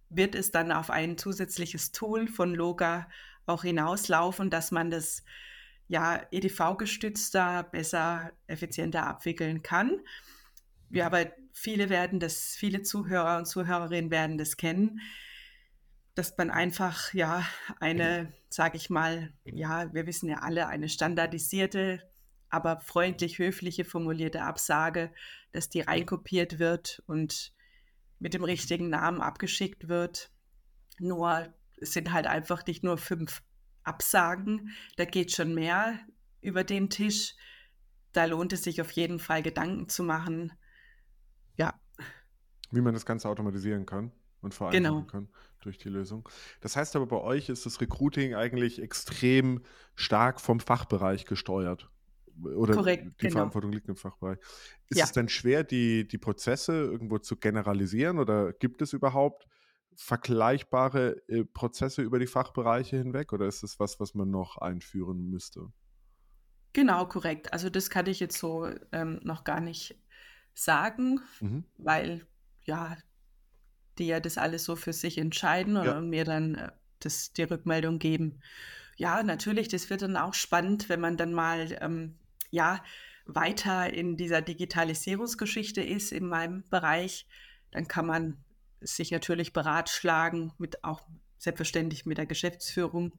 wird 0.09 0.35
es 0.35 0.51
dann 0.51 0.71
auf 0.71 0.89
ein 0.89 1.17
zusätzliches 1.17 1.91
Tool 1.91 2.27
von 2.27 2.55
Loga 2.55 3.07
auch 3.45 3.63
hinauslaufen, 3.63 4.49
dass 4.49 4.71
man 4.71 4.89
das 4.89 5.23
ja 5.91 6.25
EDV-gestützter, 6.31 7.63
besser, 7.63 8.31
effizienter 8.47 9.05
abwickeln 9.05 9.61
kann. 9.61 9.99
Ja, 10.89 11.05
aber 11.05 11.33
viele 11.51 11.89
werden 11.89 12.21
das, 12.21 12.55
viele 12.55 12.81
Zuhörer 12.81 13.37
und 13.37 13.45
Zuhörerinnen 13.45 14.09
werden 14.09 14.37
das 14.37 14.55
kennen, 14.55 15.01
dass 16.15 16.37
man 16.37 16.49
einfach, 16.49 17.13
ja, 17.13 17.45
eine, 17.81 18.31
sage 18.47 18.77
ich 18.77 18.89
mal, 18.89 19.33
ja, 19.43 19.93
wir 19.93 20.07
wissen 20.07 20.29
ja 20.29 20.37
alle, 20.37 20.67
eine 20.67 20.87
standardisierte, 20.87 22.01
aber 22.49 22.79
freundlich, 22.79 23.37
höfliche 23.37 23.83
formulierte 23.83 24.43
Absage, 24.43 25.11
dass 25.51 25.67
die 25.67 25.81
reinkopiert 25.81 26.57
wird 26.57 27.03
und 27.05 27.51
mit 28.19 28.33
dem 28.33 28.45
richtigen 28.45 28.89
Namen 28.89 29.19
abgeschickt 29.19 29.89
wird. 29.89 30.31
Nur 30.99 31.53
es 31.81 31.91
sind 31.91 32.13
halt 32.13 32.27
einfach 32.27 32.65
nicht 32.65 32.81
nur 32.81 32.97
fünf 32.97 33.41
Absagen, 33.83 34.71
da 34.97 35.05
geht 35.05 35.31
schon 35.31 35.53
mehr 35.53 35.99
über 36.41 36.63
den 36.63 36.89
Tisch. 36.89 37.35
Da 38.11 38.25
lohnt 38.25 38.53
es 38.53 38.63
sich 38.63 38.81
auf 38.81 38.91
jeden 38.91 39.19
Fall 39.19 39.41
Gedanken 39.41 39.87
zu 39.87 40.03
machen, 40.03 40.51
ja. 41.57 41.79
Wie 42.71 42.81
man 42.81 42.93
das 42.93 43.05
Ganze 43.05 43.29
automatisieren 43.29 43.85
kann 43.85 44.11
und 44.41 44.53
vereinfachen 44.53 44.83
genau. 44.83 45.03
kann 45.03 45.27
durch 45.61 45.77
die 45.77 45.89
Lösung. 45.89 46.27
Das 46.61 46.75
heißt 46.75 46.95
aber, 46.95 47.05
bei 47.05 47.17
euch 47.17 47.49
ist 47.49 47.65
das 47.65 47.81
Recruiting 47.81 48.33
eigentlich 48.33 48.81
extrem 48.81 49.61
stark 49.95 50.41
vom 50.41 50.59
Fachbereich 50.59 51.25
gesteuert. 51.25 51.89
Oder 52.43 52.73
Korrekt, 52.73 53.21
die 53.21 53.27
genau. 53.27 53.33
Verantwortung 53.33 53.71
liegt 53.73 53.89
im 53.89 53.95
Fachbereich. 53.95 54.39
Ist 54.87 54.97
ja. 54.97 55.03
es 55.03 55.11
denn 55.11 55.29
schwer, 55.29 55.63
die, 55.63 56.07
die 56.07 56.17
Prozesse 56.17 56.73
irgendwo 56.73 57.19
zu 57.19 57.35
generalisieren 57.35 58.17
oder 58.17 58.53
gibt 58.53 58.81
es 58.81 58.93
überhaupt 58.93 59.47
vergleichbare 59.95 61.21
äh, 61.27 61.43
Prozesse 61.43 62.01
über 62.01 62.19
die 62.19 62.27
Fachbereiche 62.27 62.97
hinweg 62.97 63.33
oder 63.33 63.47
ist 63.47 63.63
es 63.63 63.79
was, 63.79 63.99
was 63.99 64.13
man 64.13 64.29
noch 64.29 64.57
einführen 64.57 65.29
müsste? 65.29 65.71
Genau, 66.73 67.05
korrekt. 67.05 67.51
Also 67.53 67.69
das 67.69 67.89
kann 67.89 68.07
ich 68.07 68.19
jetzt 68.19 68.37
so 68.37 68.69
ähm, 68.91 69.19
noch 69.23 69.43
gar 69.43 69.59
nicht 69.59 69.99
sagen, 70.53 71.19
mhm. 71.39 71.65
weil 71.77 72.25
ja, 72.63 72.97
die 73.97 74.07
ja 74.07 74.19
das 74.19 74.37
alles 74.37 74.63
so 74.63 74.75
für 74.75 74.93
sich 74.93 75.17
entscheiden 75.17 75.77
und, 75.77 75.85
ja. 75.85 75.97
und 75.97 76.09
mir 76.09 76.23
dann 76.23 76.55
äh, 76.55 76.71
das, 76.99 77.33
die 77.33 77.43
Rückmeldung 77.43 77.99
geben. 77.99 78.39
Ja, 78.97 79.23
natürlich, 79.23 79.67
das 79.67 79.89
wird 79.89 80.01
dann 80.01 80.17
auch 80.17 80.33
spannend, 80.33 80.87
wenn 80.87 81.01
man 81.01 81.17
dann 81.17 81.33
mal 81.33 81.77
ähm, 81.81 82.17
ja, 82.49 82.83
weiter 83.25 83.91
in 83.91 84.17
dieser 84.17 84.41
Digitalisierungsgeschichte 84.41 85.81
ist 85.81 86.11
in 86.11 86.27
meinem 86.27 86.63
Bereich. 86.69 87.27
Dann 87.71 87.87
kann 87.87 88.05
man 88.05 88.37
sich 88.81 89.11
natürlich 89.11 89.53
beratschlagen, 89.53 90.53
mit 90.57 90.83
auch 90.83 91.01
selbstverständlich 91.37 92.05
mit 92.05 92.17
der 92.17 92.25
Geschäftsführung, 92.25 93.13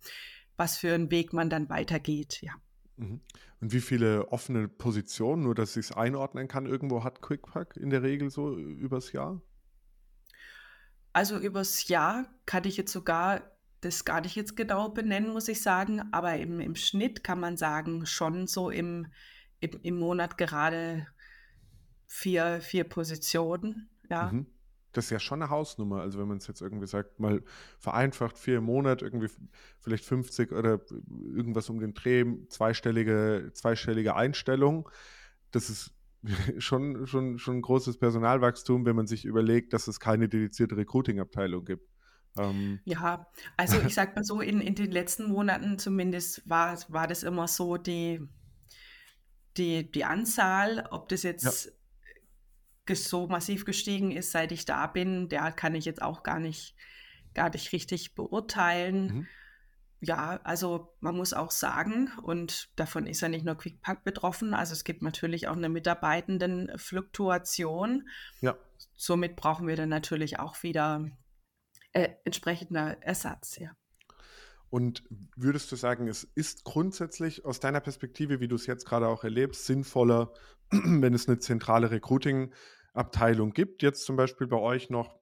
was 0.56 0.76
für 0.76 0.94
einen 0.94 1.10
Weg 1.10 1.32
man 1.32 1.50
dann 1.50 1.68
weitergeht, 1.68 2.40
ja. 2.42 2.52
Mhm. 2.96 3.20
Und 3.60 3.72
wie 3.72 3.80
viele 3.80 4.28
offene 4.28 4.68
Positionen, 4.68 5.44
nur 5.44 5.54
dass 5.54 5.76
ich 5.76 5.86
es 5.86 5.92
einordnen 5.92 6.48
kann, 6.48 6.66
irgendwo 6.66 7.04
hat 7.04 7.22
QuickPack 7.22 7.76
in 7.76 7.90
der 7.90 8.02
Regel 8.02 8.30
so 8.30 8.56
übers 8.56 9.12
Jahr? 9.12 9.40
Also 11.12 11.38
übers 11.38 11.88
Jahr 11.88 12.26
kann 12.46 12.64
ich 12.64 12.76
jetzt 12.76 12.92
sogar 12.92 13.52
das 13.80 14.04
gar 14.04 14.20
nicht 14.20 14.36
jetzt 14.36 14.56
genau 14.56 14.88
benennen, 14.88 15.32
muss 15.32 15.48
ich 15.48 15.60
sagen, 15.60 16.02
aber 16.12 16.36
im, 16.36 16.60
im 16.60 16.76
Schnitt 16.76 17.24
kann 17.24 17.40
man 17.40 17.56
sagen, 17.56 18.06
schon 18.06 18.46
so 18.46 18.70
im, 18.70 19.08
im, 19.60 19.70
im 19.82 19.98
Monat 19.98 20.38
gerade 20.38 21.06
vier, 22.06 22.60
vier 22.60 22.84
Positionen, 22.84 23.90
ja. 24.08 24.32
Mhm. 24.32 24.46
Das 24.92 25.06
ist 25.06 25.10
ja 25.10 25.18
schon 25.18 25.42
eine 25.42 25.50
Hausnummer. 25.50 26.00
Also 26.00 26.18
wenn 26.18 26.28
man 26.28 26.36
es 26.36 26.46
jetzt 26.46 26.60
irgendwie 26.60 26.86
sagt, 26.86 27.18
mal 27.18 27.42
vereinfacht, 27.78 28.38
vier 28.38 28.58
im 28.58 28.64
Monat, 28.64 29.02
irgendwie 29.02 29.28
vielleicht 29.78 30.04
50 30.04 30.52
oder 30.52 30.80
irgendwas 31.34 31.70
um 31.70 31.80
den 31.80 31.94
Dreh, 31.94 32.24
zweistellige, 32.48 33.50
zweistellige 33.54 34.14
Einstellung. 34.14 34.88
Das 35.50 35.70
ist 35.70 35.92
schon, 36.58 37.06
schon, 37.06 37.38
schon 37.38 37.56
ein 37.58 37.62
großes 37.62 37.98
Personalwachstum, 37.98 38.84
wenn 38.84 38.96
man 38.96 39.06
sich 39.06 39.24
überlegt, 39.24 39.72
dass 39.72 39.88
es 39.88 39.98
keine 39.98 40.28
dedizierte 40.28 40.76
Recruiting-Abteilung 40.76 41.64
gibt. 41.64 41.88
Ähm. 42.38 42.80
Ja, 42.84 43.26
also 43.56 43.78
ich 43.86 43.94
sag 43.94 44.14
mal 44.14 44.24
so, 44.24 44.40
in, 44.40 44.60
in 44.60 44.74
den 44.74 44.90
letzten 44.90 45.28
Monaten 45.28 45.78
zumindest 45.78 46.48
war, 46.48 46.78
war 46.88 47.06
das 47.06 47.22
immer 47.22 47.48
so 47.48 47.76
die, 47.76 48.20
die, 49.56 49.90
die 49.90 50.04
Anzahl, 50.04 50.86
ob 50.90 51.08
das 51.08 51.22
jetzt 51.24 51.66
ja 51.66 51.72
so 52.88 53.26
massiv 53.26 53.64
gestiegen 53.64 54.10
ist, 54.10 54.32
seit 54.32 54.52
ich 54.52 54.64
da 54.64 54.86
bin, 54.86 55.28
der 55.28 55.52
kann 55.52 55.74
ich 55.74 55.84
jetzt 55.84 56.02
auch 56.02 56.22
gar 56.22 56.38
nicht, 56.38 56.74
gar 57.34 57.50
nicht 57.50 57.72
richtig 57.72 58.14
beurteilen. 58.14 59.06
Mhm. 59.06 59.26
Ja, 60.00 60.40
also 60.42 60.94
man 61.00 61.16
muss 61.16 61.32
auch 61.32 61.52
sagen, 61.52 62.10
und 62.22 62.70
davon 62.74 63.06
ist 63.06 63.20
ja 63.20 63.28
nicht 63.28 63.44
nur 63.44 63.56
QuickPack 63.56 64.02
betroffen, 64.02 64.52
also 64.52 64.72
es 64.72 64.82
gibt 64.82 65.02
natürlich 65.02 65.46
auch 65.46 65.56
eine 65.56 65.68
Mitarbeitendenfluktuation. 65.68 68.08
Ja. 68.40 68.56
Somit 68.96 69.36
brauchen 69.36 69.68
wir 69.68 69.76
dann 69.76 69.90
natürlich 69.90 70.40
auch 70.40 70.60
wieder 70.64 71.08
äh, 71.92 72.08
entsprechender 72.24 73.00
Ersatz, 73.02 73.58
ja. 73.58 73.76
Und 74.72 75.04
würdest 75.36 75.70
du 75.70 75.76
sagen, 75.76 76.08
es 76.08 76.24
ist 76.24 76.64
grundsätzlich 76.64 77.44
aus 77.44 77.60
deiner 77.60 77.80
Perspektive, 77.80 78.40
wie 78.40 78.48
du 78.48 78.54
es 78.54 78.64
jetzt 78.64 78.86
gerade 78.86 79.06
auch 79.06 79.22
erlebst, 79.22 79.66
sinnvoller, 79.66 80.32
wenn 80.70 81.12
es 81.12 81.28
eine 81.28 81.38
zentrale 81.38 81.90
Recruiting-Abteilung 81.90 83.52
gibt, 83.52 83.82
jetzt 83.82 84.06
zum 84.06 84.16
Beispiel 84.16 84.46
bei 84.46 84.56
euch 84.56 84.88
noch 84.88 85.20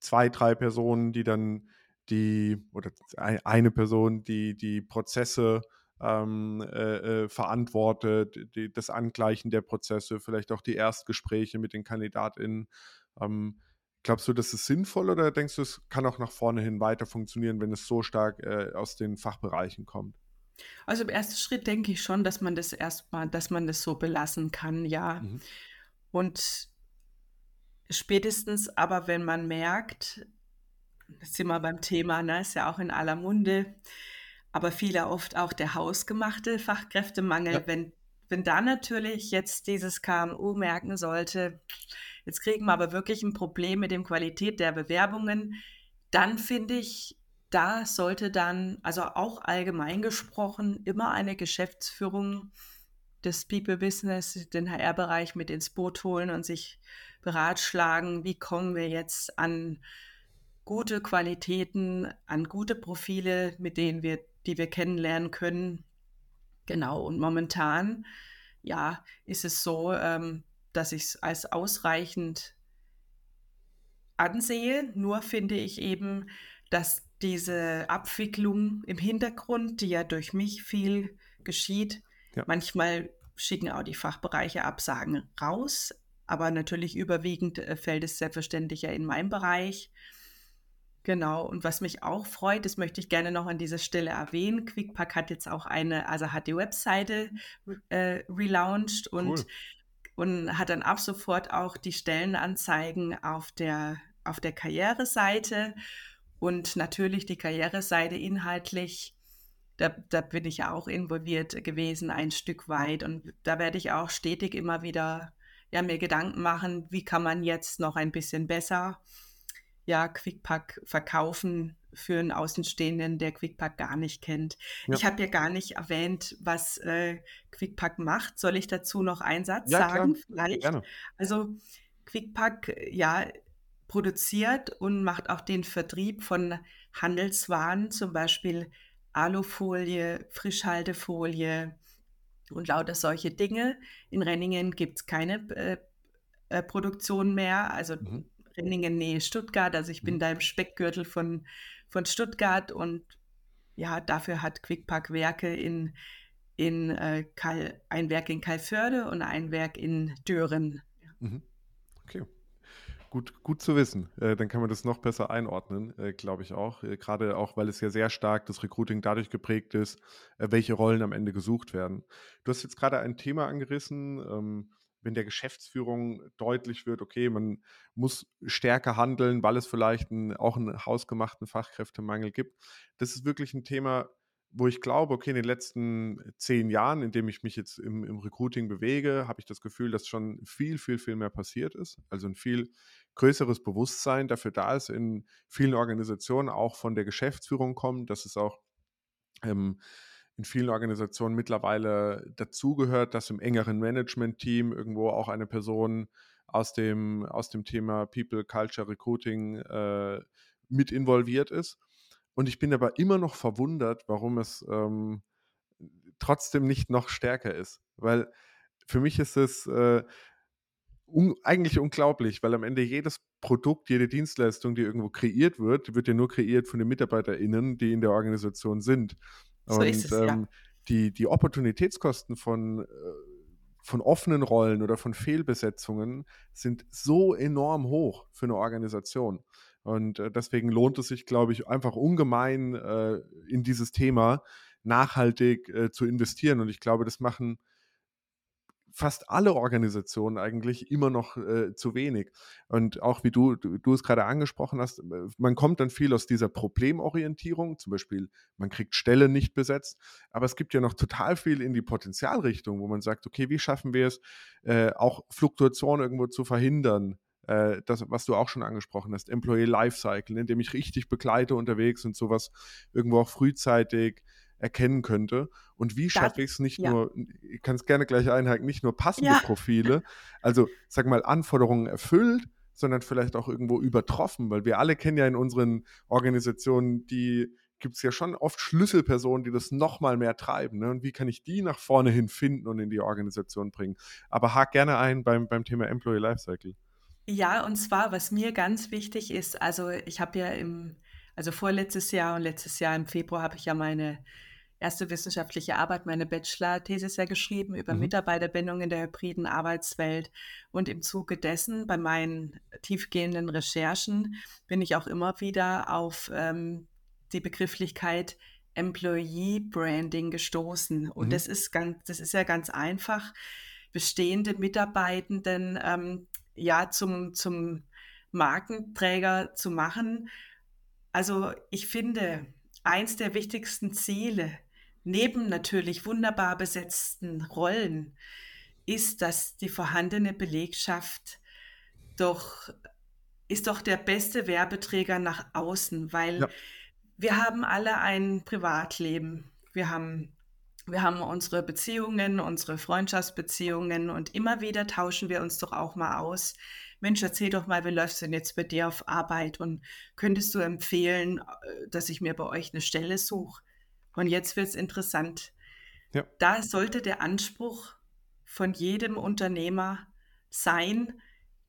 zwei, 0.00 0.28
drei 0.28 0.54
Personen, 0.54 1.14
die 1.14 1.24
dann 1.24 1.70
die, 2.10 2.62
oder 2.74 2.90
eine 3.16 3.70
Person, 3.70 4.22
die 4.22 4.54
die 4.54 4.82
Prozesse 4.82 5.62
ähm, 6.02 6.60
äh, 6.60 7.22
äh, 7.22 7.28
verantwortet, 7.30 8.54
die, 8.54 8.70
das 8.70 8.90
Angleichen 8.90 9.50
der 9.50 9.62
Prozesse, 9.62 10.20
vielleicht 10.20 10.52
auch 10.52 10.60
die 10.60 10.74
Erstgespräche 10.74 11.58
mit 11.58 11.72
den 11.72 11.84
KandidatInnen. 11.84 12.68
Ähm, 13.18 13.62
Glaubst 14.02 14.26
du, 14.28 14.32
das 14.32 14.54
ist 14.54 14.66
sinnvoll 14.66 15.10
oder 15.10 15.30
denkst 15.30 15.56
du, 15.56 15.62
es 15.62 15.82
kann 15.90 16.06
auch 16.06 16.18
nach 16.18 16.30
vorne 16.30 16.62
hin 16.62 16.80
weiter 16.80 17.04
funktionieren, 17.04 17.60
wenn 17.60 17.72
es 17.72 17.86
so 17.86 18.02
stark 18.02 18.42
äh, 18.42 18.72
aus 18.72 18.96
den 18.96 19.16
Fachbereichen 19.16 19.84
kommt? 19.84 20.14
Also 20.86 21.02
im 21.02 21.08
ersten 21.08 21.36
Schritt 21.36 21.66
denke 21.66 21.92
ich 21.92 22.02
schon, 22.02 22.24
dass 22.24 22.40
man 22.40 22.54
das 22.54 22.72
erstmal, 22.72 23.28
dass 23.28 23.50
man 23.50 23.66
das 23.66 23.82
so 23.82 23.96
belassen 23.96 24.50
kann, 24.50 24.84
ja. 24.84 25.20
Mhm. 25.20 25.40
Und 26.12 26.68
spätestens 27.90 28.68
aber, 28.76 29.06
wenn 29.06 29.24
man 29.24 29.46
merkt, 29.46 30.26
das 31.08 31.34
sind 31.34 31.48
wir 31.48 31.60
beim 31.60 31.80
Thema, 31.80 32.22
ne, 32.22 32.40
ist 32.40 32.54
ja 32.54 32.70
auch 32.70 32.78
in 32.78 32.90
aller 32.90 33.16
Munde, 33.16 33.74
aber 34.52 34.72
viele 34.72 35.08
oft 35.08 35.36
auch 35.36 35.52
der 35.52 35.74
hausgemachte 35.74 36.58
Fachkräftemangel, 36.58 37.52
ja. 37.54 37.66
wenn, 37.66 37.92
wenn 38.28 38.44
da 38.44 38.60
natürlich 38.60 39.30
jetzt 39.30 39.66
dieses 39.66 40.02
KMU 40.02 40.54
merken 40.54 40.96
sollte, 40.96 41.60
Jetzt 42.24 42.40
kriegen 42.40 42.66
wir 42.66 42.72
aber 42.72 42.92
wirklich 42.92 43.22
ein 43.22 43.34
Problem 43.34 43.80
mit 43.80 43.90
der 43.90 44.02
Qualität 44.02 44.60
der 44.60 44.72
Bewerbungen. 44.72 45.54
Dann 46.10 46.38
finde 46.38 46.74
ich, 46.74 47.16
da 47.50 47.84
sollte 47.84 48.30
dann, 48.30 48.78
also 48.82 49.02
auch 49.02 49.42
allgemein 49.42 50.02
gesprochen, 50.02 50.80
immer 50.84 51.10
eine 51.10 51.36
Geschäftsführung 51.36 52.52
des 53.24 53.46
People 53.46 53.76
Business, 53.76 54.48
den 54.50 54.70
HR-Bereich 54.70 55.34
mit 55.34 55.50
ins 55.50 55.70
Boot 55.70 56.04
holen 56.04 56.30
und 56.30 56.46
sich 56.46 56.78
beratschlagen, 57.22 58.24
wie 58.24 58.38
kommen 58.38 58.74
wir 58.74 58.88
jetzt 58.88 59.38
an 59.38 59.78
gute 60.64 61.00
Qualitäten, 61.00 62.12
an 62.26 62.44
gute 62.44 62.74
Profile, 62.74 63.56
mit 63.58 63.76
denen 63.76 64.02
wir, 64.02 64.20
die 64.46 64.56
wir 64.56 64.68
kennenlernen 64.68 65.30
können. 65.30 65.84
Genau, 66.66 67.02
und 67.02 67.18
momentan, 67.18 68.06
ja, 68.62 69.04
ist 69.26 69.44
es 69.44 69.62
so, 69.62 69.92
ähm, 69.92 70.44
dass 70.72 70.92
ich 70.92 71.02
es 71.02 71.16
als 71.22 71.46
ausreichend 71.46 72.54
ansehe. 74.16 74.92
Nur 74.94 75.22
finde 75.22 75.56
ich 75.56 75.80
eben, 75.80 76.30
dass 76.70 77.02
diese 77.22 77.88
Abwicklung 77.88 78.82
im 78.86 78.98
Hintergrund, 78.98 79.80
die 79.80 79.88
ja 79.88 80.04
durch 80.04 80.32
mich 80.32 80.62
viel 80.62 81.18
geschieht, 81.42 82.02
ja. 82.34 82.44
manchmal 82.46 83.10
schicken 83.34 83.70
auch 83.70 83.82
die 83.82 83.94
Fachbereiche 83.94 84.64
Absagen 84.64 85.28
raus, 85.40 85.92
aber 86.26 86.50
natürlich 86.50 86.96
überwiegend 86.96 87.58
äh, 87.58 87.76
fällt 87.76 88.04
es 88.04 88.18
selbstverständlich 88.18 88.82
ja 88.82 88.90
in 88.90 89.04
meinem 89.04 89.30
Bereich. 89.30 89.90
Genau, 91.02 91.46
und 91.46 91.64
was 91.64 91.80
mich 91.80 92.02
auch 92.02 92.26
freut, 92.26 92.66
das 92.66 92.76
möchte 92.76 93.00
ich 93.00 93.08
gerne 93.08 93.32
noch 93.32 93.46
an 93.46 93.56
dieser 93.56 93.78
Stelle 93.78 94.10
erwähnen. 94.10 94.66
QuickPack 94.66 95.14
hat 95.14 95.30
jetzt 95.30 95.48
auch 95.48 95.64
eine, 95.64 96.08
also 96.10 96.30
hat 96.32 96.46
die 96.46 96.54
Webseite 96.54 97.30
äh, 97.88 98.22
relaunched 98.28 99.08
und 99.08 99.28
cool 99.28 99.44
und 100.20 100.58
hat 100.58 100.68
dann 100.68 100.82
ab 100.82 101.00
sofort 101.00 101.50
auch 101.50 101.78
die 101.78 101.94
Stellenanzeigen 101.94 103.16
auf 103.24 103.52
der, 103.52 103.96
auf 104.22 104.38
der 104.38 104.52
Karriereseite 104.52 105.74
und 106.38 106.76
natürlich 106.76 107.24
die 107.24 107.38
Karriereseite 107.38 108.16
inhaltlich. 108.16 109.16
Da, 109.78 109.88
da 110.10 110.20
bin 110.20 110.44
ich 110.44 110.64
auch 110.64 110.88
involviert 110.88 111.64
gewesen, 111.64 112.10
ein 112.10 112.32
Stück 112.32 112.68
weit. 112.68 113.02
Und 113.02 113.32
da 113.44 113.58
werde 113.58 113.78
ich 113.78 113.92
auch 113.92 114.10
stetig 114.10 114.54
immer 114.54 114.82
wieder 114.82 115.32
ja, 115.70 115.80
mir 115.80 115.96
Gedanken 115.96 116.42
machen, 116.42 116.86
wie 116.90 117.02
kann 117.02 117.22
man 117.22 117.42
jetzt 117.42 117.80
noch 117.80 117.96
ein 117.96 118.12
bisschen 118.12 118.46
besser 118.46 119.00
ja, 119.86 120.06
Quickpack 120.06 120.82
verkaufen 120.84 121.78
für 121.92 122.18
einen 122.18 122.32
Außenstehenden, 122.32 123.18
der 123.18 123.32
Quickpack 123.32 123.78
gar 123.78 123.96
nicht 123.96 124.22
kennt. 124.22 124.56
Ja. 124.86 124.94
Ich 124.94 125.04
habe 125.04 125.20
ja 125.22 125.28
gar 125.28 125.50
nicht 125.50 125.72
erwähnt, 125.72 126.36
was 126.40 126.78
äh, 126.78 127.18
Quickpack 127.50 127.98
macht. 127.98 128.38
Soll 128.38 128.56
ich 128.56 128.66
dazu 128.66 129.02
noch 129.02 129.20
einen 129.20 129.44
Satz 129.44 129.70
ja, 129.70 129.78
sagen? 129.78 130.14
Klar. 130.14 130.24
Vielleicht. 130.26 130.62
Gerne. 130.62 130.82
Also 131.16 131.48
Quickpack, 132.06 132.76
ja, 132.90 133.26
produziert 133.88 134.70
und 134.70 135.02
macht 135.02 135.30
auch 135.30 135.40
den 135.40 135.64
Vertrieb 135.64 136.22
von 136.22 136.58
Handelswaren, 136.92 137.90
zum 137.90 138.12
Beispiel 138.12 138.70
Alufolie, 139.12 140.26
Frischhaltefolie 140.30 141.74
und 142.50 142.68
lauter 142.68 142.94
solche 142.94 143.30
Dinge. 143.30 143.76
In 144.10 144.22
Renningen 144.22 144.70
gibt 144.72 144.98
es 145.00 145.06
keine 145.06 145.48
äh, 145.56 145.76
äh, 146.50 146.62
Produktion 146.62 147.34
mehr. 147.34 147.72
Also 147.72 147.96
mhm. 147.96 148.26
Renningen 148.56 148.96
Nähe 148.96 149.20
Stuttgart. 149.20 149.74
Also 149.74 149.90
ich 149.90 150.02
bin 150.02 150.14
mhm. 150.14 150.18
da 150.20 150.30
im 150.30 150.40
Speckgürtel 150.40 151.04
von, 151.04 151.46
von 151.90 152.06
Stuttgart 152.06 152.72
und 152.72 153.04
ja, 153.76 154.00
dafür 154.00 154.42
hat 154.42 154.62
Quickpack 154.62 155.10
Werke 155.10 155.54
in, 155.54 155.94
in 156.56 156.90
äh, 156.90 157.24
Kal, 157.34 157.80
ein 157.88 158.10
Werk 158.10 158.28
in 158.28 158.40
Kalförde 158.40 159.08
und 159.10 159.22
ein 159.22 159.50
Werk 159.50 159.76
in 159.76 160.14
Düren. 160.26 160.82
Mhm. 161.18 161.42
Okay. 162.04 162.24
Gut, 163.10 163.42
gut 163.42 163.60
zu 163.60 163.74
wissen. 163.74 164.08
Äh, 164.20 164.36
dann 164.36 164.48
kann 164.48 164.60
man 164.60 164.70
das 164.70 164.84
noch 164.84 164.98
besser 164.98 165.30
einordnen, 165.30 165.98
äh, 165.98 166.12
glaube 166.12 166.44
ich 166.44 166.52
auch. 166.52 166.84
Äh, 166.84 166.96
Gerade 166.96 167.36
auch, 167.36 167.56
weil 167.56 167.68
es 167.68 167.80
ja 167.80 167.90
sehr 167.90 168.08
stark 168.08 168.46
das 168.46 168.62
Recruiting 168.62 169.02
dadurch 169.02 169.30
geprägt 169.30 169.74
ist, 169.74 169.98
äh, 170.38 170.46
welche 170.50 170.74
Rollen 170.74 171.02
am 171.02 171.10
Ende 171.12 171.32
gesucht 171.32 171.74
werden. 171.74 172.04
Du 172.44 172.50
hast 172.50 172.62
jetzt 172.62 172.76
gerade 172.76 173.00
ein 173.00 173.16
Thema 173.16 173.48
angerissen, 173.48 174.18
ähm, 174.18 174.70
wenn 175.02 175.14
der 175.14 175.24
Geschäftsführung 175.24 176.22
deutlich 176.36 176.86
wird, 176.86 177.02
okay, 177.02 177.30
man 177.30 177.62
muss 177.94 178.26
stärker 178.44 178.96
handeln, 178.96 179.42
weil 179.42 179.56
es 179.56 179.66
vielleicht 179.66 180.10
ein, 180.10 180.36
auch 180.36 180.56
einen 180.56 180.84
hausgemachten 180.84 181.46
Fachkräftemangel 181.46 182.30
gibt. 182.32 182.56
Das 182.98 183.14
ist 183.14 183.24
wirklich 183.24 183.54
ein 183.54 183.64
Thema, 183.64 184.08
wo 184.52 184.66
ich 184.66 184.80
glaube, 184.80 185.14
okay, 185.14 185.30
in 185.30 185.36
den 185.36 185.44
letzten 185.44 186.18
zehn 186.36 186.70
Jahren, 186.70 187.02
in 187.02 187.12
dem 187.12 187.28
ich 187.28 187.42
mich 187.42 187.54
jetzt 187.54 187.78
im, 187.78 188.04
im 188.04 188.18
Recruiting 188.18 188.68
bewege, 188.68 189.26
habe 189.28 189.40
ich 189.40 189.46
das 189.46 189.60
Gefühl, 189.60 189.90
dass 189.90 190.06
schon 190.06 190.40
viel, 190.44 190.78
viel, 190.78 190.98
viel 190.98 191.16
mehr 191.16 191.30
passiert 191.30 191.74
ist. 191.74 191.98
Also 192.08 192.26
ein 192.26 192.34
viel 192.34 192.70
größeres 193.14 193.62
Bewusstsein 193.62 194.26
dafür 194.26 194.50
da 194.50 194.74
ist, 194.74 194.90
in 194.90 195.24
vielen 195.46 195.74
Organisationen 195.74 196.48
auch 196.48 196.76
von 196.76 196.94
der 196.94 197.04
Geschäftsführung 197.04 197.74
kommt, 197.74 198.10
dass 198.10 198.24
es 198.24 198.36
auch 198.36 198.58
ähm, 199.44 199.80
in 200.40 200.44
vielen 200.44 200.70
Organisationen 200.70 201.34
mittlerweile 201.34 202.24
dazugehört, 202.34 203.12
dass 203.12 203.28
im 203.28 203.40
engeren 203.40 203.78
Management-Team 203.78 204.72
irgendwo 204.72 205.10
auch 205.10 205.28
eine 205.28 205.46
Person 205.46 206.08
aus 206.46 206.72
dem, 206.72 207.26
aus 207.26 207.50
dem 207.50 207.66
Thema 207.66 208.06
People, 208.06 208.42
Culture, 208.44 208.88
Recruiting 208.88 209.56
äh, 209.56 210.20
mit 210.70 210.92
involviert 210.92 211.50
ist. 211.50 211.78
Und 212.32 212.48
ich 212.48 212.58
bin 212.58 212.72
aber 212.72 212.98
immer 212.98 213.18
noch 213.18 213.34
verwundert, 213.34 214.04
warum 214.06 214.38
es 214.38 214.64
ähm, 214.70 215.20
trotzdem 216.18 216.66
nicht 216.66 216.88
noch 216.88 217.10
stärker 217.10 217.54
ist. 217.54 217.82
Weil 217.98 218.32
für 218.86 219.00
mich 219.00 219.18
ist 219.18 219.36
es 219.36 219.66
äh, 219.66 220.02
un 221.04 221.34
eigentlich 221.42 221.78
unglaublich, 221.78 222.42
weil 222.42 222.54
am 222.54 222.62
Ende 222.62 222.80
jedes 222.80 223.20
Produkt, 223.42 223.90
jede 223.90 224.08
Dienstleistung, 224.08 224.74
die 224.74 224.82
irgendwo 224.82 225.10
kreiert 225.10 225.58
wird, 225.58 225.94
wird 225.94 226.08
ja 226.08 226.14
nur 226.14 226.28
kreiert 226.28 226.66
von 226.66 226.78
den 226.78 226.88
MitarbeiterInnen, 226.88 227.76
die 227.76 227.92
in 227.92 228.00
der 228.00 228.12
Organisation 228.12 228.80
sind. 228.80 229.18
So 229.74 229.82
ist 229.82 230.04
es, 230.06 230.12
ähm, 230.12 230.26
ja. 230.26 230.48
die, 230.88 231.12
die 231.12 231.26
Opportunitätskosten 231.26 232.36
von, 232.36 232.80
äh, 232.80 232.86
von 233.82 234.00
offenen 234.00 234.42
Rollen 234.42 234.82
oder 234.82 234.96
von 234.96 235.14
Fehlbesetzungen 235.14 236.26
sind 236.52 236.84
so 236.90 237.34
enorm 237.34 237.86
hoch 237.86 238.26
für 238.32 238.46
eine 238.46 238.56
Organisation. 238.56 239.42
Und 239.82 240.18
äh, 240.18 240.30
deswegen 240.30 240.70
lohnt 240.70 240.98
es 240.98 241.08
sich, 241.08 241.26
glaube 241.26 241.52
ich, 241.52 241.66
einfach 241.66 241.96
ungemein 241.96 242.74
äh, 242.74 243.20
in 243.48 243.62
dieses 243.62 243.92
Thema 243.92 244.42
nachhaltig 244.82 245.68
äh, 245.68 245.90
zu 245.90 246.06
investieren. 246.06 246.60
Und 246.60 246.68
ich 246.68 246.80
glaube, 246.80 247.04
das 247.04 247.20
machen 247.20 247.58
fast 248.92 249.30
alle 249.30 249.54
Organisationen 249.54 250.38
eigentlich 250.38 250.90
immer 250.90 251.10
noch 251.10 251.36
äh, 251.36 251.74
zu 251.74 251.94
wenig. 251.94 252.30
Und 252.68 253.02
auch 253.02 253.24
wie 253.24 253.30
du, 253.30 253.56
du, 253.56 253.78
du 253.78 253.94
es 253.94 254.02
gerade 254.02 254.24
angesprochen 254.24 254.80
hast, 254.80 254.98
äh, 254.98 255.02
man 255.38 255.54
kommt 255.54 255.80
dann 255.80 255.90
viel 255.90 256.12
aus 256.12 256.26
dieser 256.26 256.48
Problemorientierung, 256.48 257.78
zum 257.78 257.90
Beispiel, 257.90 258.28
man 258.56 258.70
kriegt 258.70 258.94
Stellen 258.94 259.32
nicht 259.32 259.54
besetzt, 259.54 259.98
aber 260.30 260.46
es 260.46 260.56
gibt 260.56 260.74
ja 260.74 260.80
noch 260.80 260.94
total 260.94 261.36
viel 261.36 261.60
in 261.60 261.72
die 261.72 261.82
Potenzialrichtung, 261.82 262.80
wo 262.80 262.88
man 262.88 263.00
sagt, 263.00 263.26
okay, 263.26 263.48
wie 263.48 263.58
schaffen 263.58 263.94
wir 263.94 264.06
es, 264.06 264.20
äh, 264.62 264.92
auch 264.92 265.24
Fluktuation 265.30 266.00
irgendwo 266.00 266.26
zu 266.26 266.44
verhindern? 266.44 267.18
Äh, 267.46 267.82
das, 267.86 268.04
was 268.08 268.24
du 268.26 268.34
auch 268.34 268.48
schon 268.48 268.62
angesprochen 268.62 269.14
hast, 269.14 269.28
Employee 269.28 269.64
Lifecycle, 269.64 270.38
indem 270.38 270.60
ich 270.60 270.72
richtig 270.72 271.08
begleite 271.08 271.54
unterwegs 271.54 272.04
und 272.04 272.16
sowas 272.16 272.50
irgendwo 272.92 273.18
auch 273.20 273.28
frühzeitig 273.28 274.22
erkennen 274.60 275.02
könnte. 275.02 275.48
Und 275.76 275.96
wie 275.96 276.10
schaffe 276.10 276.42
ich 276.42 276.52
es 276.52 276.58
nicht 276.58 276.78
ja. 276.78 276.90
nur, 276.90 277.14
ich 277.42 277.62
kann 277.62 277.76
es 277.76 277.86
gerne 277.86 278.06
gleich 278.06 278.30
einhaken, 278.30 278.66
nicht 278.66 278.82
nur 278.82 278.96
passende 278.96 279.30
ja. 279.30 279.40
Profile, 279.40 280.02
also 280.42 280.68
sag 280.88 281.06
mal 281.06 281.24
Anforderungen 281.24 281.86
erfüllt, 281.86 282.48
sondern 282.74 283.02
vielleicht 283.02 283.36
auch 283.36 283.48
irgendwo 283.48 283.80
übertroffen, 283.80 284.50
weil 284.50 284.64
wir 284.64 284.78
alle 284.78 284.96
kennen 284.96 285.18
ja 285.18 285.26
in 285.26 285.36
unseren 285.36 285.84
Organisationen 286.08 287.06
die, 287.06 287.54
gibt 287.78 287.96
es 287.96 288.02
ja 288.02 288.12
schon 288.12 288.34
oft 288.34 288.60
Schlüsselpersonen, 288.60 289.44
die 289.44 289.50
das 289.50 289.70
nochmal 289.70 290.16
mehr 290.16 290.36
treiben. 290.36 290.78
Ne? 290.78 290.90
Und 290.90 291.02
wie 291.02 291.12
kann 291.12 291.28
ich 291.28 291.42
die 291.42 291.62
nach 291.62 291.78
vorne 291.78 292.10
hin 292.10 292.28
finden 292.28 292.66
und 292.66 292.78
in 292.78 292.90
die 292.90 293.00
Organisation 293.00 293.70
bringen? 293.70 293.96
Aber 294.28 294.54
hak 294.54 294.72
gerne 294.72 294.98
ein 294.98 295.24
beim, 295.24 295.48
beim 295.48 295.64
Thema 295.64 295.88
Employee 295.88 296.18
Lifecycle. 296.18 296.74
Ja, 297.26 297.64
und 297.64 297.76
zwar, 297.76 298.12
was 298.12 298.30
mir 298.32 298.52
ganz 298.52 298.90
wichtig 298.90 299.30
ist, 299.30 299.60
also 299.62 299.90
ich 299.90 300.20
habe 300.20 300.38
ja 300.38 300.48
im, 300.48 300.96
also 301.36 301.52
vorletztes 301.52 302.10
Jahr 302.10 302.36
und 302.36 302.42
letztes 302.42 302.80
Jahr 302.80 302.96
im 302.96 303.06
Februar 303.06 303.42
habe 303.42 303.56
ich 303.56 303.66
ja 303.66 303.74
meine 303.74 304.18
erste 304.80 305.10
wissenschaftliche 305.10 305.76
Arbeit, 305.76 306.06
meine 306.06 306.26
Bachelor-Thesis 306.26 307.16
ja 307.16 307.26
geschrieben 307.26 307.74
über 307.74 307.94
mhm. 307.94 308.00
Mitarbeiterbindung 308.00 308.80
in 308.80 308.88
der 308.88 309.02
hybriden 309.02 309.46
Arbeitswelt. 309.46 310.32
Und 310.72 310.88
im 310.88 311.02
Zuge 311.02 311.36
dessen, 311.36 311.86
bei 311.86 311.98
meinen 311.98 312.58
tiefgehenden 312.82 313.50
Recherchen, 313.50 314.36
bin 314.66 314.80
ich 314.80 314.96
auch 314.96 315.06
immer 315.06 315.38
wieder 315.40 315.90
auf 315.94 316.30
ähm, 316.34 316.88
die 317.32 317.40
Begrifflichkeit 317.40 318.38
Employee 318.74 319.60
Branding 319.60 320.30
gestoßen. 320.30 321.10
Und 321.10 321.26
mhm. 321.26 321.30
das 321.30 321.46
ist 321.46 321.70
ganz, 321.70 322.02
das 322.06 322.18
ist 322.18 322.32
ja 322.32 322.42
ganz 322.42 322.70
einfach, 322.70 323.34
bestehende 323.92 324.54
Mitarbeitenden 324.54 325.78
ähm, 325.82 326.26
ja 326.54 326.90
zum, 326.90 327.34
zum 327.34 327.82
Markenträger 328.32 329.54
zu 329.54 329.70
machen. 329.70 330.30
Also 331.12 331.52
ich 331.70 331.86
finde, 331.86 332.46
eins 332.82 333.16
der 333.16 333.34
wichtigsten 333.34 333.92
Ziele 333.92 334.58
neben 335.04 335.48
natürlich 335.48 336.06
wunderbar 336.06 336.56
besetzten 336.56 337.42
Rollen 337.42 338.16
ist, 338.86 339.22
dass 339.22 339.56
die 339.56 339.68
vorhandene 339.68 340.32
Belegschaft 340.32 341.38
doch 342.16 342.70
ist 343.48 343.66
doch 343.66 343.82
der 343.82 343.96
beste 343.96 344.46
Werbeträger 344.46 345.18
nach 345.18 345.46
außen, 345.54 346.12
weil 346.12 346.40
ja. 346.40 346.48
wir 347.16 347.36
haben 347.36 347.64
alle 347.64 347.98
ein 347.98 348.44
Privatleben. 348.44 349.50
Wir 349.72 349.90
haben 349.90 350.36
wir 350.86 351.02
haben 351.02 351.20
unsere 351.20 351.62
Beziehungen, 351.62 352.40
unsere 352.40 352.78
Freundschaftsbeziehungen 352.78 354.10
und 354.10 354.34
immer 354.34 354.60
wieder 354.60 354.86
tauschen 354.86 355.28
wir 355.28 355.40
uns 355.42 355.58
doch 355.58 355.72
auch 355.72 355.94
mal 355.94 356.18
aus. 356.18 356.54
Mensch, 357.00 357.22
erzähl 357.22 357.50
doch 357.50 357.66
mal, 357.66 357.84
wie 357.84 357.90
läuft 357.90 358.14
es 358.14 358.20
denn 358.20 358.32
jetzt 358.32 358.56
bei 358.56 358.64
dir 358.64 358.88
auf 358.88 359.06
Arbeit 359.08 359.60
und 359.60 359.82
könntest 360.16 360.54
du 360.54 360.58
empfehlen, 360.58 361.38
äh, 361.38 361.88
dass 361.90 362.08
ich 362.08 362.20
mir 362.20 362.34
bei 362.34 362.44
euch 362.44 362.72
eine 362.72 362.80
Stelle 362.80 363.18
suche? 363.18 363.62
Und 364.14 364.26
jetzt 364.26 364.56
wird 364.56 364.68
es 364.68 364.74
interessant. 364.74 365.52
Ja. 366.12 366.26
Da 366.38 366.62
sollte 366.62 367.02
der 367.02 367.22
Anspruch 367.22 367.94
von 368.44 368.72
jedem 368.72 369.16
Unternehmer 369.16 370.06
sein, 370.48 371.20